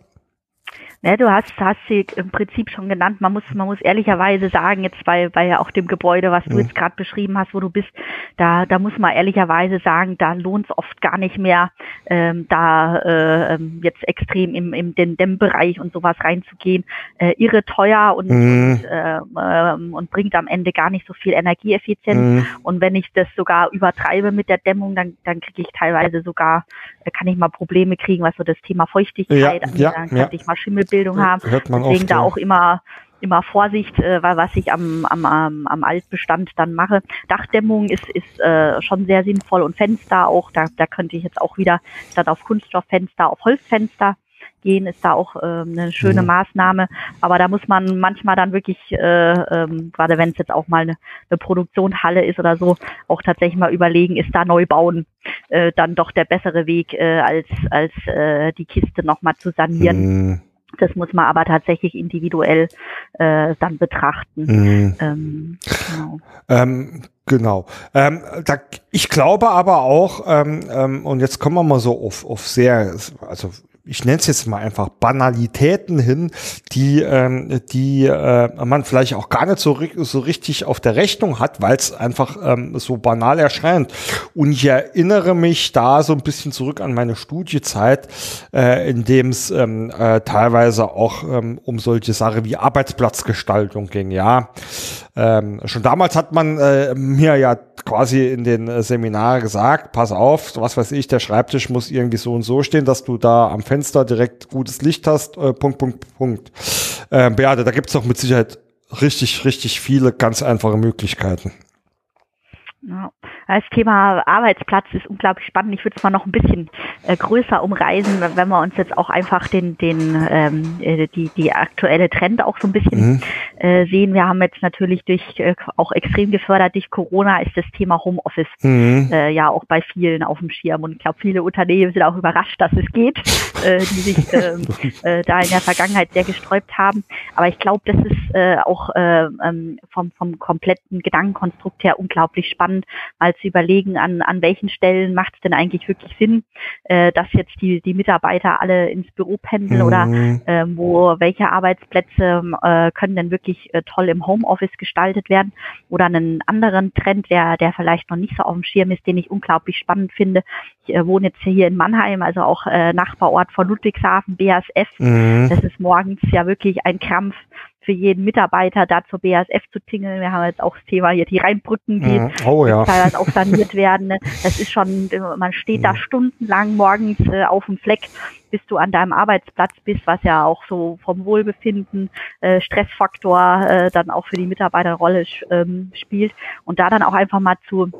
[1.04, 3.20] Ja, du hast, hast sie im Prinzip schon genannt.
[3.20, 6.54] Man muss, man muss ehrlicherweise sagen, jetzt bei, bei ja auch dem Gebäude, was du
[6.54, 6.60] mhm.
[6.60, 7.90] jetzt gerade beschrieben hast, wo du bist,
[8.38, 11.72] da, da muss man ehrlicherweise sagen, da lohnt es oft gar nicht mehr,
[12.06, 16.84] ähm, da äh, ähm, jetzt extrem im, im den Dämmbereich und sowas reinzugehen.
[17.18, 18.72] Äh, irre teuer und, mhm.
[18.72, 22.18] und, äh, ähm, und bringt am Ende gar nicht so viel Energieeffizienz.
[22.18, 22.46] Mhm.
[22.62, 26.64] Und wenn ich das sogar übertreibe mit der Dämmung, dann, dann kriege ich teilweise sogar,
[27.04, 29.78] äh, kann ich mal Probleme kriegen, was so das Thema Feuchtigkeit ja, angeht.
[29.78, 30.28] Ja, dann kann ja.
[30.30, 31.42] ich mal Schimmel Ausbildung haben.
[31.50, 32.20] Hört man Deswegen oft, da ja.
[32.20, 32.82] auch immer
[33.20, 37.00] immer Vorsicht, äh, was ich am, am, am, am Altbestand dann mache.
[37.28, 41.40] Dachdämmung ist, ist äh, schon sehr sinnvoll und Fenster auch, da, da könnte ich jetzt
[41.40, 41.80] auch wieder
[42.10, 44.16] statt auf Kunststofffenster auf Holzfenster
[44.62, 46.26] gehen, ist da auch äh, eine schöne mhm.
[46.26, 46.88] Maßnahme.
[47.22, 50.82] Aber da muss man manchmal dann wirklich, äh, ähm, gerade wenn es jetzt auch mal
[50.82, 50.96] eine,
[51.30, 52.76] eine Produktionshalle ist oder so,
[53.08, 55.06] auch tatsächlich mal überlegen, ist da Neubauen
[55.48, 60.28] äh, dann doch der bessere Weg, äh, als, als äh, die Kiste nochmal zu sanieren.
[60.28, 60.40] Mhm.
[60.78, 62.68] Das muss man aber tatsächlich individuell
[63.14, 64.44] äh, dann betrachten.
[64.46, 64.96] Mhm.
[65.00, 65.58] Ähm,
[65.90, 66.18] genau.
[66.48, 67.66] Ähm, genau.
[67.94, 68.58] Ähm, da,
[68.90, 72.94] ich glaube aber auch, ähm, ähm, und jetzt kommen wir mal so auf, auf sehr,
[73.20, 73.50] also
[73.86, 76.30] ich nenne es jetzt mal einfach Banalitäten hin,
[76.72, 81.38] die, ähm, die äh, man vielleicht auch gar nicht so, so richtig auf der Rechnung
[81.38, 83.92] hat, weil es einfach ähm, so banal erscheint.
[84.34, 88.08] Und ich erinnere mich da so ein bisschen zurück an meine Studiezeit,
[88.54, 94.10] äh, in dem es ähm, äh, teilweise auch ähm, um solche Sachen wie Arbeitsplatzgestaltung ging.
[94.10, 94.50] Ja,
[95.16, 100.10] ähm, schon damals hat man äh, mir ja quasi in den äh, Seminaren gesagt, pass
[100.10, 103.48] auf, was weiß ich, der Schreibtisch muss irgendwie so und so stehen, dass du da
[103.48, 106.52] am Fenster direkt gutes Licht hast, äh, Punkt, Punkt, Punkt.
[107.10, 108.58] Äh, Beate, da gibt's doch mit Sicherheit
[109.00, 111.52] richtig, richtig viele ganz einfache Möglichkeiten.
[112.82, 113.12] Ja.
[113.46, 115.74] Das Thema Arbeitsplatz ist unglaublich spannend.
[115.74, 116.70] Ich würde es mal noch ein bisschen
[117.06, 121.52] äh, größer umreisen, wenn wir uns jetzt auch einfach den, den ähm, äh, die, die
[121.52, 123.20] aktuelle Trend auch so ein bisschen mhm.
[123.58, 124.14] äh, sehen.
[124.14, 128.48] Wir haben jetzt natürlich durch äh, auch extrem gefördert durch Corona ist das Thema Homeoffice
[128.62, 129.08] mhm.
[129.12, 130.82] äh, ja auch bei vielen auf dem Schirm.
[130.82, 133.18] Und ich glaube, viele Unternehmen sind auch überrascht, dass es geht,
[133.64, 134.54] äh, die sich äh,
[135.02, 137.04] äh, da in der Vergangenheit sehr gesträubt haben.
[137.36, 142.48] Aber ich glaube, das ist äh, auch äh, ähm, vom, vom kompletten Gedankenkonstrukt her unglaublich
[142.48, 142.86] spannend,
[143.18, 146.44] mal zu überlegen, an, an welchen Stellen macht es denn eigentlich wirklich Sinn,
[146.84, 149.86] äh, dass jetzt die, die Mitarbeiter alle ins Büro pendeln mhm.
[149.86, 150.06] oder
[150.46, 155.52] äh, wo welche Arbeitsplätze äh, können denn wirklich äh, toll im Homeoffice gestaltet werden
[155.88, 159.18] oder einen anderen Trend, der, der vielleicht noch nicht so auf dem Schirm ist, den
[159.18, 160.42] ich unglaublich spannend finde.
[160.86, 164.88] Ich äh, wohne jetzt hier in Mannheim, also auch äh, Nachbarort von Ludwigshafen, BASF.
[164.98, 165.48] Mhm.
[165.48, 167.34] Das ist morgens ja wirklich ein Krampf,
[167.84, 170.20] für jeden Mitarbeiter da zur BASF zu tingeln.
[170.20, 172.32] Wir haben jetzt auch das Thema hier die Rheinbrücken, die mhm.
[172.46, 172.84] oh, ja.
[172.84, 174.08] teilweise auch saniert werden.
[174.08, 174.18] Ne?
[174.42, 175.84] Das ist schon, man steht mhm.
[175.84, 178.08] da stundenlang morgens äh, auf dem Fleck,
[178.50, 182.10] bis du an deinem Arbeitsplatz bist, was ja auch so vom Wohlbefinden,
[182.40, 186.32] äh, Stressfaktor äh, dann auch für die Mitarbeiterrolle ähm, spielt.
[186.64, 187.90] Und da dann auch einfach mal zu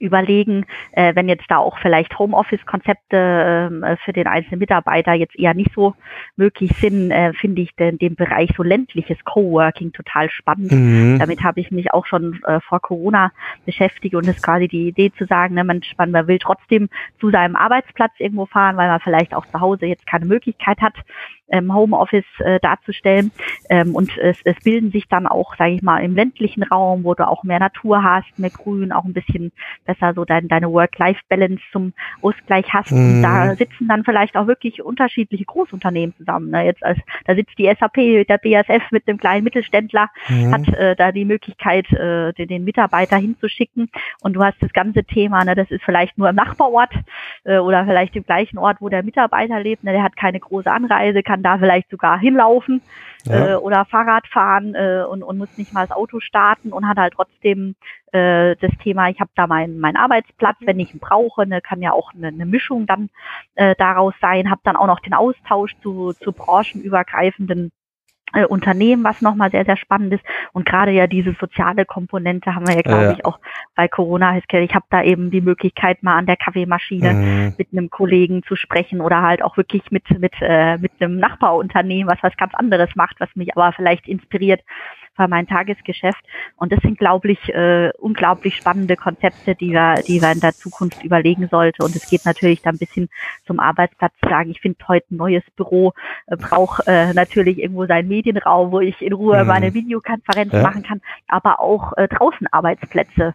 [0.00, 5.54] überlegen, äh, wenn jetzt da auch vielleicht Homeoffice-Konzepte äh, für den einzelnen Mitarbeiter jetzt eher
[5.54, 5.94] nicht so
[6.36, 10.72] möglich sind, äh, finde ich den, den Bereich so ländliches Coworking total spannend.
[10.72, 11.18] Mhm.
[11.18, 13.32] Damit habe ich mich auch schon äh, vor Corona
[13.64, 16.88] beschäftigt und ist quasi die Idee zu sagen, ne, man, man will trotzdem
[17.20, 20.94] zu seinem Arbeitsplatz irgendwo fahren, weil man vielleicht auch zu Hause jetzt keine Möglichkeit hat,
[21.48, 23.30] ähm, Homeoffice äh, darzustellen.
[23.68, 27.14] Ähm, und es, es bilden sich dann auch, sage ich mal, im ländlichen Raum, wo
[27.14, 29.52] du auch mehr Natur hast, mehr Grün, auch ein bisschen
[29.84, 32.92] besser so dein, deine Work-Life-Balance zum Ausgleich hast.
[32.92, 33.22] Mhm.
[33.22, 36.50] Da sitzen dann vielleicht auch wirklich unterschiedliche Großunternehmen zusammen.
[36.50, 36.64] Ne?
[36.64, 40.52] Jetzt als da sitzt die SAP, der BASF mit dem kleinen Mittelständler, mhm.
[40.52, 43.90] hat äh, da die Möglichkeit, äh, den, den Mitarbeiter hinzuschicken.
[44.22, 46.92] Und du hast das ganze Thema, ne, das ist vielleicht nur im Nachbarort
[47.44, 49.84] äh, oder vielleicht im gleichen Ort, wo der Mitarbeiter lebt.
[49.84, 52.82] Ne, der hat keine große Anreise, kann da vielleicht sogar hinlaufen
[53.26, 53.52] ja.
[53.52, 56.98] äh, oder Fahrrad fahren äh, und, und muss nicht mal das Auto starten und hat
[56.98, 57.74] halt trotzdem
[58.14, 61.82] äh, das Thema, ich habe da meinen mein Arbeitsplatz, wenn ich ihn brauche, ne, kann
[61.82, 63.10] ja auch eine, eine Mischung dann
[63.56, 67.72] äh, daraus sein, habe dann auch noch den Austausch zu, zu branchenübergreifenden
[68.34, 70.24] äh, Unternehmen, was nochmal sehr, sehr spannend ist.
[70.52, 73.12] Und gerade ja diese soziale Komponente haben wir ja, glaube ja.
[73.12, 73.38] ich, auch
[73.74, 74.62] bei Corona Healthcare.
[74.62, 77.54] Ich habe da eben die Möglichkeit, mal an der Kaffeemaschine mhm.
[77.58, 82.10] mit einem Kollegen zu sprechen oder halt auch wirklich mit, mit, äh, mit einem Nachbarunternehmen,
[82.10, 84.60] was was ganz anderes macht, was mich aber vielleicht inspiriert
[85.14, 86.22] für mein Tagesgeschäft.
[86.56, 90.52] Und das sind, glaube ich, äh, unglaublich spannende Konzepte, die wir, die wir in der
[90.52, 91.82] Zukunft überlegen sollten.
[91.82, 93.08] Und es geht natürlich dann ein bisschen
[93.46, 95.92] zum Arbeitsplatz zu sagen, ich finde heute ein neues Büro,
[96.26, 99.48] äh, brauche äh, natürlich irgendwo seinen Medienraum, wo ich in Ruhe mhm.
[99.48, 100.62] meine Videokonferenz ja.
[100.62, 103.34] machen kann, aber auch äh, draußen Arbeitsplätze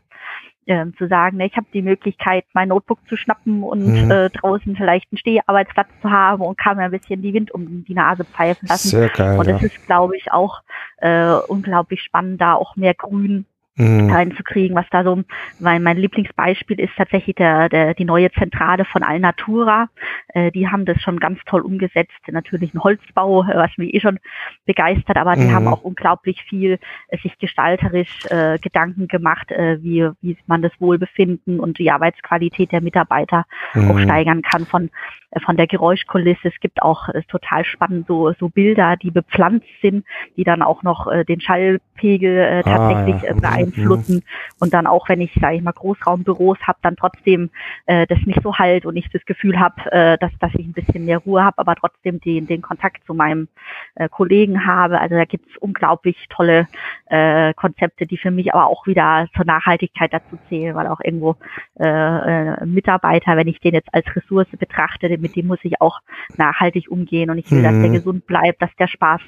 [0.67, 4.11] ähm, zu sagen, ne, ich habe die Möglichkeit, mein Notebook zu schnappen und mhm.
[4.11, 7.83] äh, draußen vielleicht einen Steharbeitsplatz zu haben und kann mir ein bisschen die Wind um
[7.85, 8.89] die Nase pfeifen lassen.
[8.89, 9.67] Sehr geil, und es ja.
[9.67, 10.61] ist, glaube ich, auch
[10.97, 13.45] äh, unglaublich spannend, da auch mehr Grün.
[13.79, 15.23] Reinzukriegen, was da so,
[15.59, 19.87] weil mein Lieblingsbeispiel ist tatsächlich der, der, die neue Zentrale von Alnatura.
[20.29, 22.17] Äh, die haben das schon ganz toll umgesetzt.
[22.27, 24.19] Natürlich ein Holzbau, äh, was mich eh schon
[24.65, 25.53] begeistert, aber die mhm.
[25.53, 30.71] haben auch unglaublich viel äh, sich gestalterisch äh, Gedanken gemacht, äh, wie, wie man das
[30.79, 33.91] Wohlbefinden und die Arbeitsqualität der Mitarbeiter mhm.
[33.91, 34.89] auch steigern kann von
[35.31, 36.47] äh, von der Geräuschkulisse.
[36.47, 40.05] Es gibt auch äh, total spannend so, so Bilder, die bepflanzt sind,
[40.37, 43.31] die dann auch noch äh, den Schallpegel äh, tatsächlich ah, ja.
[43.71, 44.15] Beeinflussen.
[44.15, 44.21] Mhm.
[44.59, 47.49] Und dann auch, wenn ich, sage ich mal, Großraumbüros habe, dann trotzdem
[47.85, 50.73] äh, das nicht so halt und ich das Gefühl habe, äh, dass, dass ich ein
[50.73, 53.47] bisschen mehr Ruhe habe, aber trotzdem den, den Kontakt zu meinem
[53.95, 54.99] äh, Kollegen habe.
[54.99, 56.67] Also da gibt's unglaublich tolle
[57.05, 61.35] äh, Konzepte, die für mich aber auch wieder zur Nachhaltigkeit dazu zählen, weil auch irgendwo
[61.79, 65.99] äh, äh, Mitarbeiter, wenn ich den jetzt als Ressource betrachte, mit dem muss ich auch
[66.37, 67.63] nachhaltig umgehen und ich will, mhm.
[67.63, 67.93] dass der mhm.
[67.93, 69.21] gesund bleibt, dass der Spaß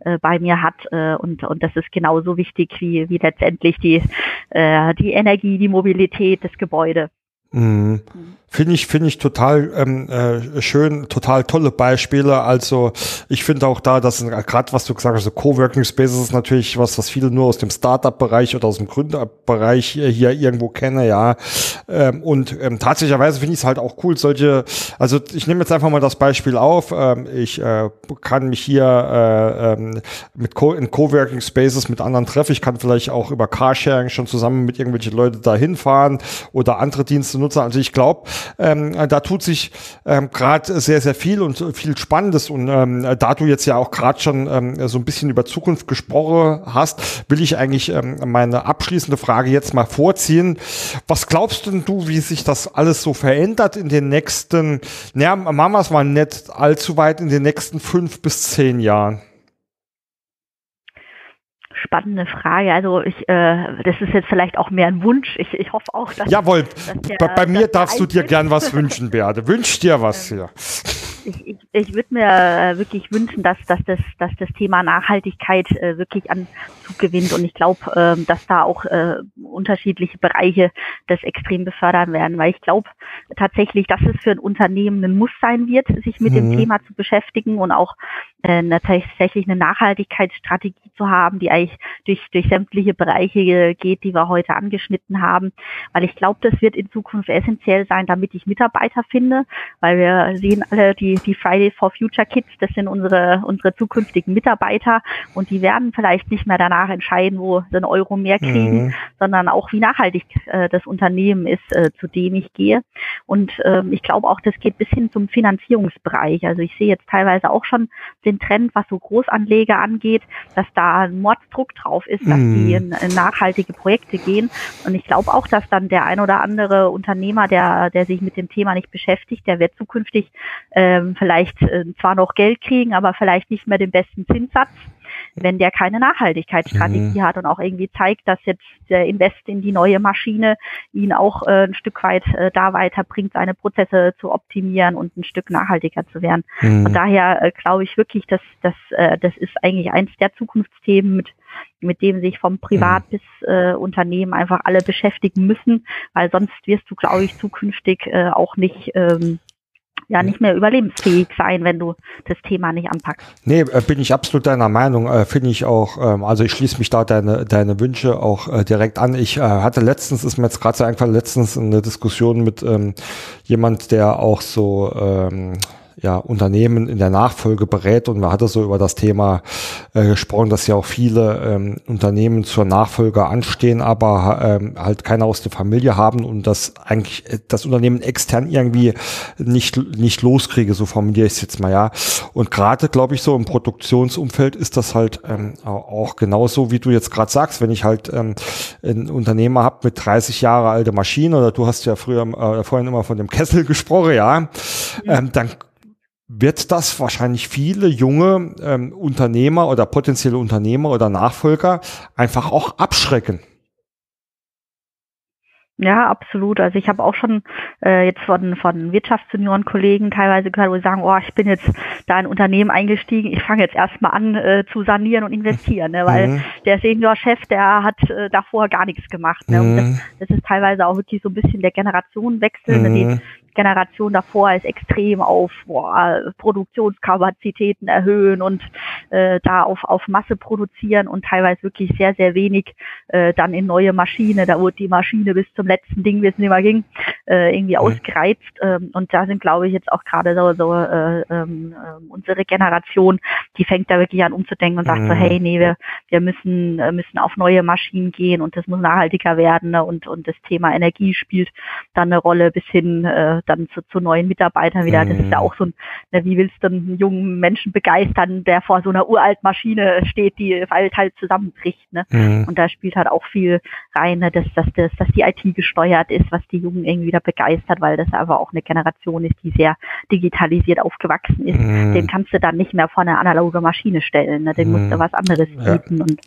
[0.00, 4.02] äh, bei mir hat äh, und und das ist genauso wichtig wie wie letztendlich die
[4.50, 7.10] äh, die Energie, die Mobilität, das Gebäude.
[7.52, 8.02] Mhm.
[8.50, 12.40] Finde ich, finde ich total ähm, äh, schön, total tolle Beispiele.
[12.40, 12.92] Also
[13.28, 16.78] ich finde auch da, dass gerade was du gesagt hast, so Coworking Spaces ist natürlich
[16.78, 21.36] was, was viele nur aus dem Startup-Bereich oder aus dem Gründerbereich hier irgendwo kennen, ja.
[21.88, 24.64] Ähm, und ähm, tatsächlicherweise finde ich es halt auch cool, solche,
[24.98, 26.92] also ich nehme jetzt einfach mal das Beispiel auf.
[26.96, 27.90] Ähm, ich äh,
[28.22, 30.00] kann mich hier äh, ähm,
[30.34, 32.52] mit Co in Coworking Spaces mit anderen treffen.
[32.52, 36.18] Ich kann vielleicht auch über Carsharing schon zusammen mit irgendwelchen Leuten dahin fahren
[36.52, 37.60] oder andere Dienste nutzen.
[37.60, 38.22] Also ich glaube,
[38.58, 39.72] ähm, da tut sich
[40.04, 42.50] ähm, gerade sehr, sehr viel und viel Spannendes.
[42.50, 45.86] Und ähm, da du jetzt ja auch gerade schon ähm, so ein bisschen über Zukunft
[45.88, 50.58] gesprochen hast, will ich eigentlich ähm, meine abschließende Frage jetzt mal vorziehen.
[51.06, 54.80] Was glaubst denn du, wie sich das alles so verändert in den nächsten,
[55.14, 59.20] naja, machen wir es mal nicht allzu weit, in den nächsten fünf bis zehn Jahren?
[61.82, 62.72] Spannende Frage.
[62.72, 65.36] Also ich, äh, das ist jetzt vielleicht auch mehr ein Wunsch.
[65.38, 66.30] Ich, ich hoffe auch, dass.
[66.30, 69.46] Jawohl, dass der, bei, bei mir darfst du dir gern was wünschen, Beate.
[69.46, 70.50] Wünsch dir was ähm, hier
[71.28, 75.70] ich, ich, ich würde mir äh, wirklich wünschen, dass, dass, das, dass das Thema Nachhaltigkeit
[75.72, 76.46] äh, wirklich an
[76.84, 77.32] Zug gewinnt.
[77.32, 80.70] Und ich glaube, äh, dass da auch äh, unterschiedliche Bereiche
[81.06, 82.38] das extrem befördern werden.
[82.38, 82.88] Weil ich glaube
[83.36, 86.36] tatsächlich, dass es für ein Unternehmen ein Muss sein wird, sich mit mhm.
[86.36, 87.94] dem Thema zu beschäftigen und auch
[88.42, 94.28] äh, tatsächlich eine Nachhaltigkeitsstrategie zu haben, die eigentlich durch, durch sämtliche Bereiche geht, die wir
[94.28, 95.52] heute angeschnitten haben.
[95.92, 99.44] Weil ich glaube, das wird in Zukunft essentiell sein, damit ich Mitarbeiter finde,
[99.80, 104.34] weil wir sehen alle die die Friday for Future Kids, das sind unsere, unsere zukünftigen
[104.34, 105.02] Mitarbeiter
[105.34, 108.94] und die werden vielleicht nicht mehr danach entscheiden, wo sie einen Euro mehr kriegen, mhm.
[109.18, 112.82] sondern auch wie nachhaltig äh, das Unternehmen ist, äh, zu dem ich gehe.
[113.26, 116.46] Und ähm, ich glaube auch, das geht bis hin zum Finanzierungsbereich.
[116.46, 117.88] Also ich sehe jetzt teilweise auch schon
[118.28, 120.22] den Trend, was so Großanleger angeht,
[120.54, 122.54] dass da ein Mordsdruck drauf ist, dass mhm.
[122.54, 124.50] die in, in nachhaltige Projekte gehen.
[124.86, 128.36] Und ich glaube auch, dass dann der ein oder andere Unternehmer, der, der sich mit
[128.36, 130.30] dem Thema nicht beschäftigt, der wird zukünftig
[130.72, 134.70] ähm, vielleicht äh, zwar noch Geld kriegen, aber vielleicht nicht mehr den besten Zinssatz,
[135.34, 137.22] wenn der keine Nachhaltigkeitsstrategie mhm.
[137.22, 140.56] hat und auch irgendwie zeigt, dass jetzt der Invest in die neue Maschine
[140.92, 145.24] ihn auch äh, ein Stück weit äh, da weiterbringt, seine Prozesse zu optimieren und ein
[145.24, 146.44] Stück nachhaltiger zu werden.
[146.60, 146.84] Mhm.
[146.84, 151.16] Von daher äh, glaube ich wirklich, dass, dass äh, das ist eigentlich eins der Zukunftsthemen,
[151.16, 151.28] mit
[151.80, 153.10] mit dem sich vom Privat mhm.
[153.10, 158.30] bis äh, Unternehmen einfach alle beschäftigen müssen, weil sonst wirst du, glaube ich, zukünftig äh,
[158.30, 159.38] auch nicht ähm,
[160.08, 161.94] ja nicht mehr überlebensfähig sein, wenn du
[162.26, 163.26] das Thema nicht anpackst.
[163.44, 165.06] Nee, äh, bin ich absolut deiner Meinung.
[165.06, 168.64] Äh, Finde ich auch, ähm, also ich schließe mich da deine, deine Wünsche auch äh,
[168.64, 169.14] direkt an.
[169.14, 172.94] Ich hatte letztens, ist mir jetzt gerade so einfach letztens eine Diskussion mit ähm,
[173.44, 175.54] jemand, der auch so ähm,
[176.00, 179.42] ja, Unternehmen in der Nachfolge berät und man hatte so über das Thema
[179.94, 185.24] äh, gesprochen, dass ja auch viele ähm, Unternehmen zur Nachfolge anstehen, aber ähm, halt keiner
[185.24, 188.94] aus der Familie haben und das eigentlich äh, das Unternehmen extern irgendwie
[189.38, 191.90] nicht nicht loskriege, so formuliere ich es jetzt mal ja.
[192.32, 196.90] Und gerade glaube ich so im Produktionsumfeld ist das halt ähm, auch genauso, wie du
[196.90, 198.34] jetzt gerade sagst, wenn ich halt ähm,
[198.84, 202.86] ein Unternehmer habe mit 30 Jahre alte Maschine oder du hast ja früher äh, vorhin
[202.86, 204.48] immer von dem Kessel gesprochen, ja,
[205.04, 205.18] ja.
[205.18, 205.50] Ähm, dann
[206.28, 211.80] wird das wahrscheinlich viele junge ähm, Unternehmer oder potenzielle Unternehmer oder Nachfolger
[212.14, 213.40] einfach auch abschrecken.
[215.80, 216.58] Ja, absolut.
[216.58, 217.42] Also ich habe auch schon
[217.84, 221.70] äh, jetzt von, von Wirtschaftssenioren-Kollegen teilweise gehört, wo sie sagen, oh, ich bin jetzt
[222.08, 225.92] da in ein Unternehmen eingestiegen, ich fange jetzt erstmal an äh, zu sanieren und investieren,
[225.92, 226.04] ne?
[226.04, 226.44] weil mhm.
[226.64, 229.48] der Senior-Chef, der hat äh, davor gar nichts gemacht.
[229.48, 229.60] Ne?
[229.60, 230.00] Und das, mhm.
[230.18, 232.78] das, ist teilweise auch wirklich so ein bisschen der Generationenwechsel.
[232.78, 232.88] Ne?
[232.88, 233.20] Mhm.
[233.58, 238.62] Generation davor ist extrem auf boah, Produktionskapazitäten erhöhen und
[239.10, 242.76] äh, da auf, auf Masse produzieren und teilweise wirklich sehr, sehr wenig
[243.08, 244.46] äh, dann in neue Maschine.
[244.46, 246.84] Da wurde die Maschine bis zum letzten Ding, wie es nicht mehr ging,
[247.26, 247.80] äh, irgendwie mhm.
[247.80, 248.42] ausgereizt.
[248.62, 251.46] Ähm, und da sind, glaube ich, jetzt auch gerade so, so äh, äh,
[252.08, 253.18] unsere Generation,
[253.56, 255.08] die fängt da wirklich an umzudenken und sagt mhm.
[255.08, 255.76] so, hey, nee, wir,
[256.10, 259.82] wir müssen, äh, müssen auf neue Maschinen gehen und das muss nachhaltiger werden ne?
[259.82, 261.48] und, und das Thema Energie spielt
[261.94, 265.04] dann eine Rolle bis hin äh, dann zu, zu neuen Mitarbeitern wieder.
[265.04, 265.46] Das ist ja mhm.
[265.46, 265.74] auch so ein,
[266.12, 270.38] ne, wie willst du einen jungen Menschen begeistern, der vor so einer uralt Maschine steht,
[270.38, 271.92] die halt halt zusammenbricht.
[271.92, 272.04] Ne?
[272.10, 272.44] Mhm.
[272.48, 273.60] Und da spielt halt auch viel
[273.94, 277.20] rein, ne, dass, dass, dass, dass die IT gesteuert ist, was die Jungen irgendwie wieder
[277.20, 279.76] begeistert, weil das aber auch eine Generation ist, die sehr
[280.10, 281.58] digitalisiert aufgewachsen ist.
[281.58, 281.94] Mhm.
[281.94, 284.44] Den kannst du dann nicht mehr vor eine analoge Maschine stellen.
[284.44, 284.54] Ne?
[284.54, 284.78] Den mhm.
[284.78, 285.98] musst du was anderes bieten.
[285.98, 286.02] Ja.
[286.04, 286.20] Und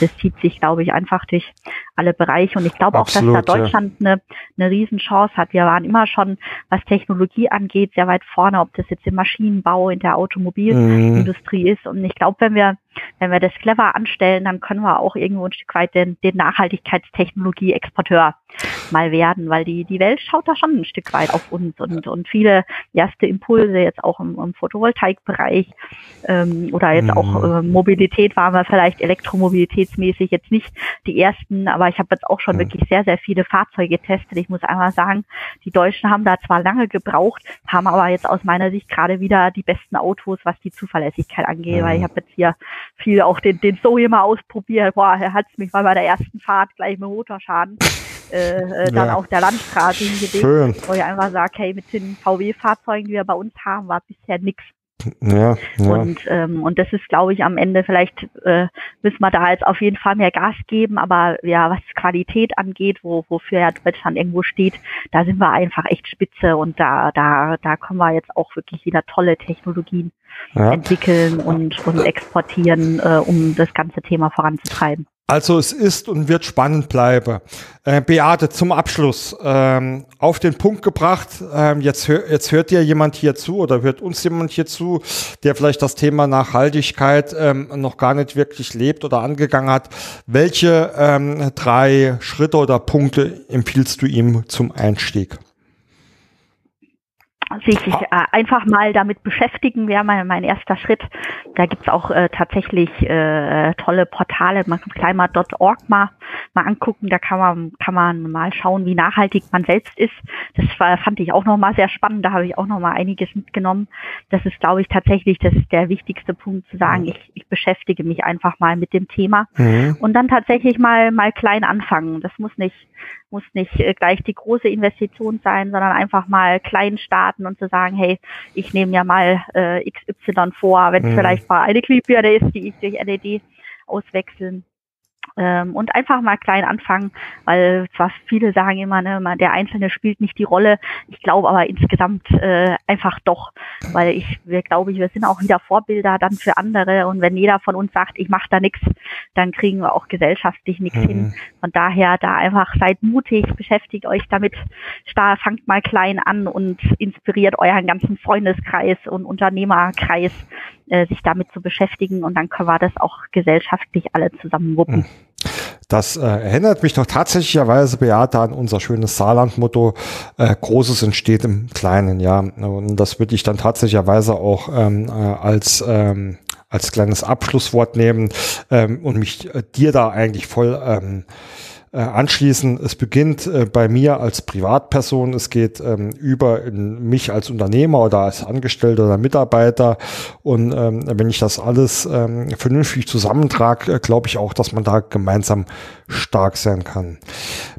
[0.00, 1.52] das zieht sich, glaube ich, einfach durch
[1.96, 2.58] alle Bereiche.
[2.58, 4.20] Und ich glaube auch, dass da Deutschland eine,
[4.58, 5.52] eine Riesenchance hat.
[5.52, 6.38] Wir waren immer schon
[6.70, 11.72] was Technologie angeht, sehr weit vorne, ob das jetzt im Maschinenbau, in der Automobilindustrie mhm.
[11.72, 11.86] ist.
[11.86, 12.76] Und ich glaube, wenn wir
[13.18, 16.36] wenn wir das clever anstellen, dann können wir auch irgendwo ein Stück weit den, den
[16.36, 18.34] Nachhaltigkeitstechnologie-Exporteur
[18.90, 22.06] mal werden, weil die, die Welt schaut da schon ein Stück weit auf uns und,
[22.06, 25.70] und viele erste Impulse jetzt auch im, im Photovoltaikbereich
[26.26, 27.18] ähm, oder jetzt mhm.
[27.18, 30.72] auch äh, Mobilität waren wir vielleicht elektromobilitätsmäßig jetzt nicht
[31.06, 32.60] die ersten, aber ich habe jetzt auch schon mhm.
[32.60, 34.38] wirklich sehr, sehr viele Fahrzeuge getestet.
[34.38, 35.24] Ich muss einmal sagen,
[35.64, 39.50] die Deutschen haben da zwar lange gebraucht, haben aber jetzt aus meiner Sicht gerade wieder
[39.50, 41.86] die besten Autos, was die Zuverlässigkeit angeht, mhm.
[41.86, 42.56] weil ich habe jetzt hier
[42.96, 44.94] viel auch den, den Zoe mal ausprobiert.
[44.94, 47.78] Boah, er hat mich mal bei der ersten Fahrt gleich mit Motorschaden
[48.32, 49.14] äh, äh, dann ja.
[49.14, 50.88] auf der Landstraße hingelegt.
[50.88, 54.38] Wo ich einfach sage, hey, mit den VW-Fahrzeugen, die wir bei uns haben, war bisher
[54.38, 54.64] nichts.
[55.20, 55.90] Ja, ja.
[55.90, 58.68] Und, ähm, und das ist, glaube ich, am Ende vielleicht äh,
[59.02, 63.00] müssen wir da jetzt auf jeden Fall mehr Gas geben, aber ja, was Qualität angeht,
[63.02, 64.74] wo, wofür ja Deutschland irgendwo steht,
[65.10, 68.86] da sind wir einfach echt spitze und da, da, da können wir jetzt auch wirklich
[68.86, 70.12] wieder tolle Technologien
[70.54, 70.72] ja.
[70.72, 75.06] entwickeln und, und exportieren, äh, um das ganze Thema voranzutreiben.
[75.26, 77.38] Also es ist und wird spannend bleiben.
[77.84, 81.30] Äh, Beate, zum Abschluss ähm, auf den Punkt gebracht.
[81.50, 85.00] Ähm, jetzt, hör, jetzt hört dir jemand hier zu oder hört uns jemand hier zu,
[85.42, 89.88] der vielleicht das Thema Nachhaltigkeit ähm, noch gar nicht wirklich lebt oder angegangen hat.
[90.26, 95.38] Welche ähm, drei Schritte oder Punkte empfiehlst du ihm zum Einstieg?
[97.64, 101.02] Sich äh, einfach mal damit beschäftigen wäre mein, mein erster Schritt.
[101.54, 104.64] Da gibt's auch äh, tatsächlich äh, tolle Portale.
[104.66, 106.10] Man kann climate.org mal,
[106.54, 107.08] mal angucken.
[107.08, 110.14] Da kann man, kann man mal schauen, wie nachhaltig man selbst ist.
[110.56, 112.24] Das war, fand ich auch nochmal sehr spannend.
[112.24, 113.88] Da habe ich auch nochmal einiges mitgenommen.
[114.30, 117.06] Das ist, glaube ich, tatsächlich das ist der wichtigste Punkt zu sagen.
[117.06, 119.96] Ich, ich beschäftige mich einfach mal mit dem Thema mhm.
[120.00, 122.20] und dann tatsächlich mal, mal klein anfangen.
[122.20, 122.74] Das muss nicht
[123.34, 127.68] muss nicht äh, gleich die große Investition sein, sondern einfach mal klein starten und zu
[127.68, 128.18] sagen, hey,
[128.54, 131.16] ich nehme ja mal äh, XY vor, wenn es mhm.
[131.16, 133.42] vielleicht mal eine Glühbirne ist, die ich durch LED
[133.86, 134.64] auswechseln
[135.36, 137.10] ähm, und einfach mal klein anfangen,
[137.44, 140.78] weil zwar viele sagen immer, ne, der Einzelne spielt nicht die Rolle.
[141.08, 143.52] Ich glaube aber insgesamt äh, einfach doch,
[143.92, 147.36] weil ich, wir glaube ich, wir sind auch wieder Vorbilder dann für andere und wenn
[147.36, 148.80] jeder von uns sagt, ich mache da nichts,
[149.34, 151.08] dann kriegen wir auch gesellschaftlich nichts mhm.
[151.08, 151.34] hin.
[151.60, 154.54] Von daher da einfach seid mutig, beschäftigt euch damit,
[155.14, 160.32] da fangt mal klein an und inspiriert euren ganzen Freundeskreis und Unternehmerkreis,
[160.88, 164.96] äh, sich damit zu beschäftigen und dann können wir das auch gesellschaftlich alle zusammen wuppen.
[164.96, 165.04] Mhm.
[165.88, 169.94] Das äh, erinnert mich doch tatsächlicherweise, Beate, an unser schönes Saarland-Motto,
[170.38, 172.38] äh, Großes entsteht im Kleinen, ja.
[172.38, 176.38] Und das würde ich dann tatsächlicherweise auch ähm, äh, als, ähm,
[176.70, 178.30] als kleines Abschlusswort nehmen
[178.70, 181.24] ähm, und mich äh, dir da eigentlich voll ähm,
[181.94, 182.80] äh, anschließen.
[182.84, 188.18] Es beginnt äh, bei mir als Privatperson, es geht ähm, über mich als Unternehmer oder
[188.18, 189.96] als Angestellter oder Mitarbeiter.
[190.42, 194.82] Und ähm, wenn ich das alles ähm, vernünftig zusammentrage, äh, glaube ich auch, dass man
[194.82, 195.66] da gemeinsam
[196.08, 197.18] stark sein kann.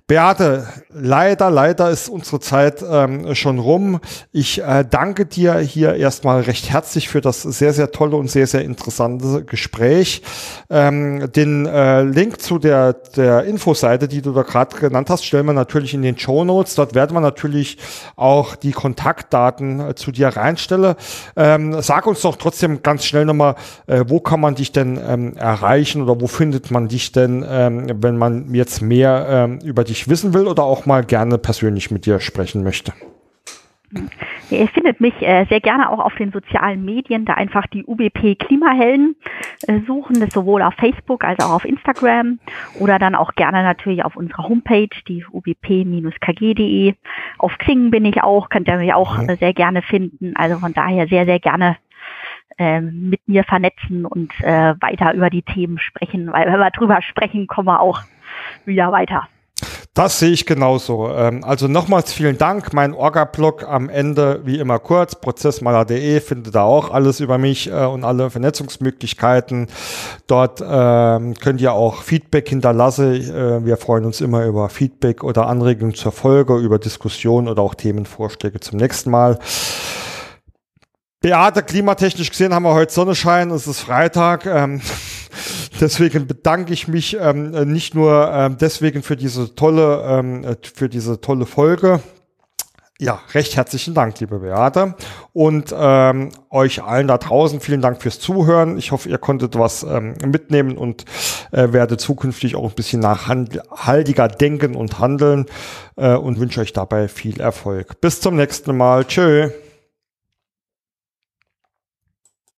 [0.08, 4.00] Beate, leider, leider ist unsere Zeit ähm, schon rum.
[4.32, 8.46] Ich äh, danke dir hier erstmal recht herzlich für das sehr, sehr tolle und sehr,
[8.46, 10.22] sehr interessante Gespräch.
[10.70, 15.48] Ähm, den äh, Link zu der, der Infoseite, die du da gerade genannt hast, stellen
[15.48, 16.76] wir natürlich in den Show Notes.
[16.76, 17.80] Dort werden wir natürlich
[18.16, 20.94] auch die Kontaktdaten äh, zu dir reinstellen.
[21.36, 23.56] Ähm, sag uns doch trotzdem ganz schnell nochmal,
[23.88, 27.88] äh, wo kann man dich denn ähm, erreichen oder wo findet man dich denn, ähm,
[28.04, 31.90] wenn man jetzt mehr ähm, über dich ich wissen will oder auch mal gerne persönlich
[31.90, 32.94] mit dir sprechen möchte.
[34.50, 38.36] Ihr findet mich äh, sehr gerne auch auf den sozialen Medien, da einfach die UBP
[38.36, 39.16] Klimahelden
[39.68, 42.40] äh, suchen, das sowohl auf Facebook als auch auf Instagram
[42.80, 46.94] oder dann auch gerne natürlich auf unserer Homepage, die ubp-kg.de.
[47.38, 49.30] Auf Xing bin ich auch, könnt ihr mich auch mhm.
[49.30, 50.36] äh, sehr gerne finden.
[50.36, 51.78] Also von daher sehr, sehr gerne
[52.58, 57.02] äh, mit mir vernetzen und äh, weiter über die Themen sprechen, weil wenn wir drüber
[57.02, 58.02] sprechen, kommen wir auch
[58.66, 59.28] wieder weiter.
[59.96, 61.10] Das sehe ich genauso.
[61.10, 62.74] Ähm, also nochmals vielen Dank.
[62.74, 67.86] Mein Orga-Blog am Ende wie immer kurz, prozessmaler.de, findet da auch alles über mich äh,
[67.86, 69.68] und alle Vernetzungsmöglichkeiten.
[70.28, 73.14] Dort ähm, könnt ihr auch Feedback hinterlassen.
[73.14, 77.74] Äh, wir freuen uns immer über Feedback oder Anregungen zur Folge, über Diskussionen oder auch
[77.74, 79.40] Themenvorschläge zum nächsten Mal.
[81.22, 84.46] Beate, klimatechnisch gesehen haben wir heute Sonnenschein, es ist Freitag.
[85.80, 91.22] Deswegen bedanke ich mich ähm, nicht nur ähm, deswegen für diese tolle, ähm, für diese
[91.22, 92.00] tolle Folge.
[92.98, 94.96] Ja, recht herzlichen Dank, liebe Beate.
[95.34, 98.78] Und ähm, euch allen da draußen vielen Dank fürs Zuhören.
[98.78, 101.04] Ich hoffe, ihr konntet was ähm, mitnehmen und
[101.52, 105.46] äh, werdet zukünftig auch ein bisschen nachhaltiger denken und handeln
[105.98, 108.00] äh, und wünsche euch dabei viel Erfolg.
[108.00, 109.04] Bis zum nächsten Mal.
[109.04, 109.50] Tschö.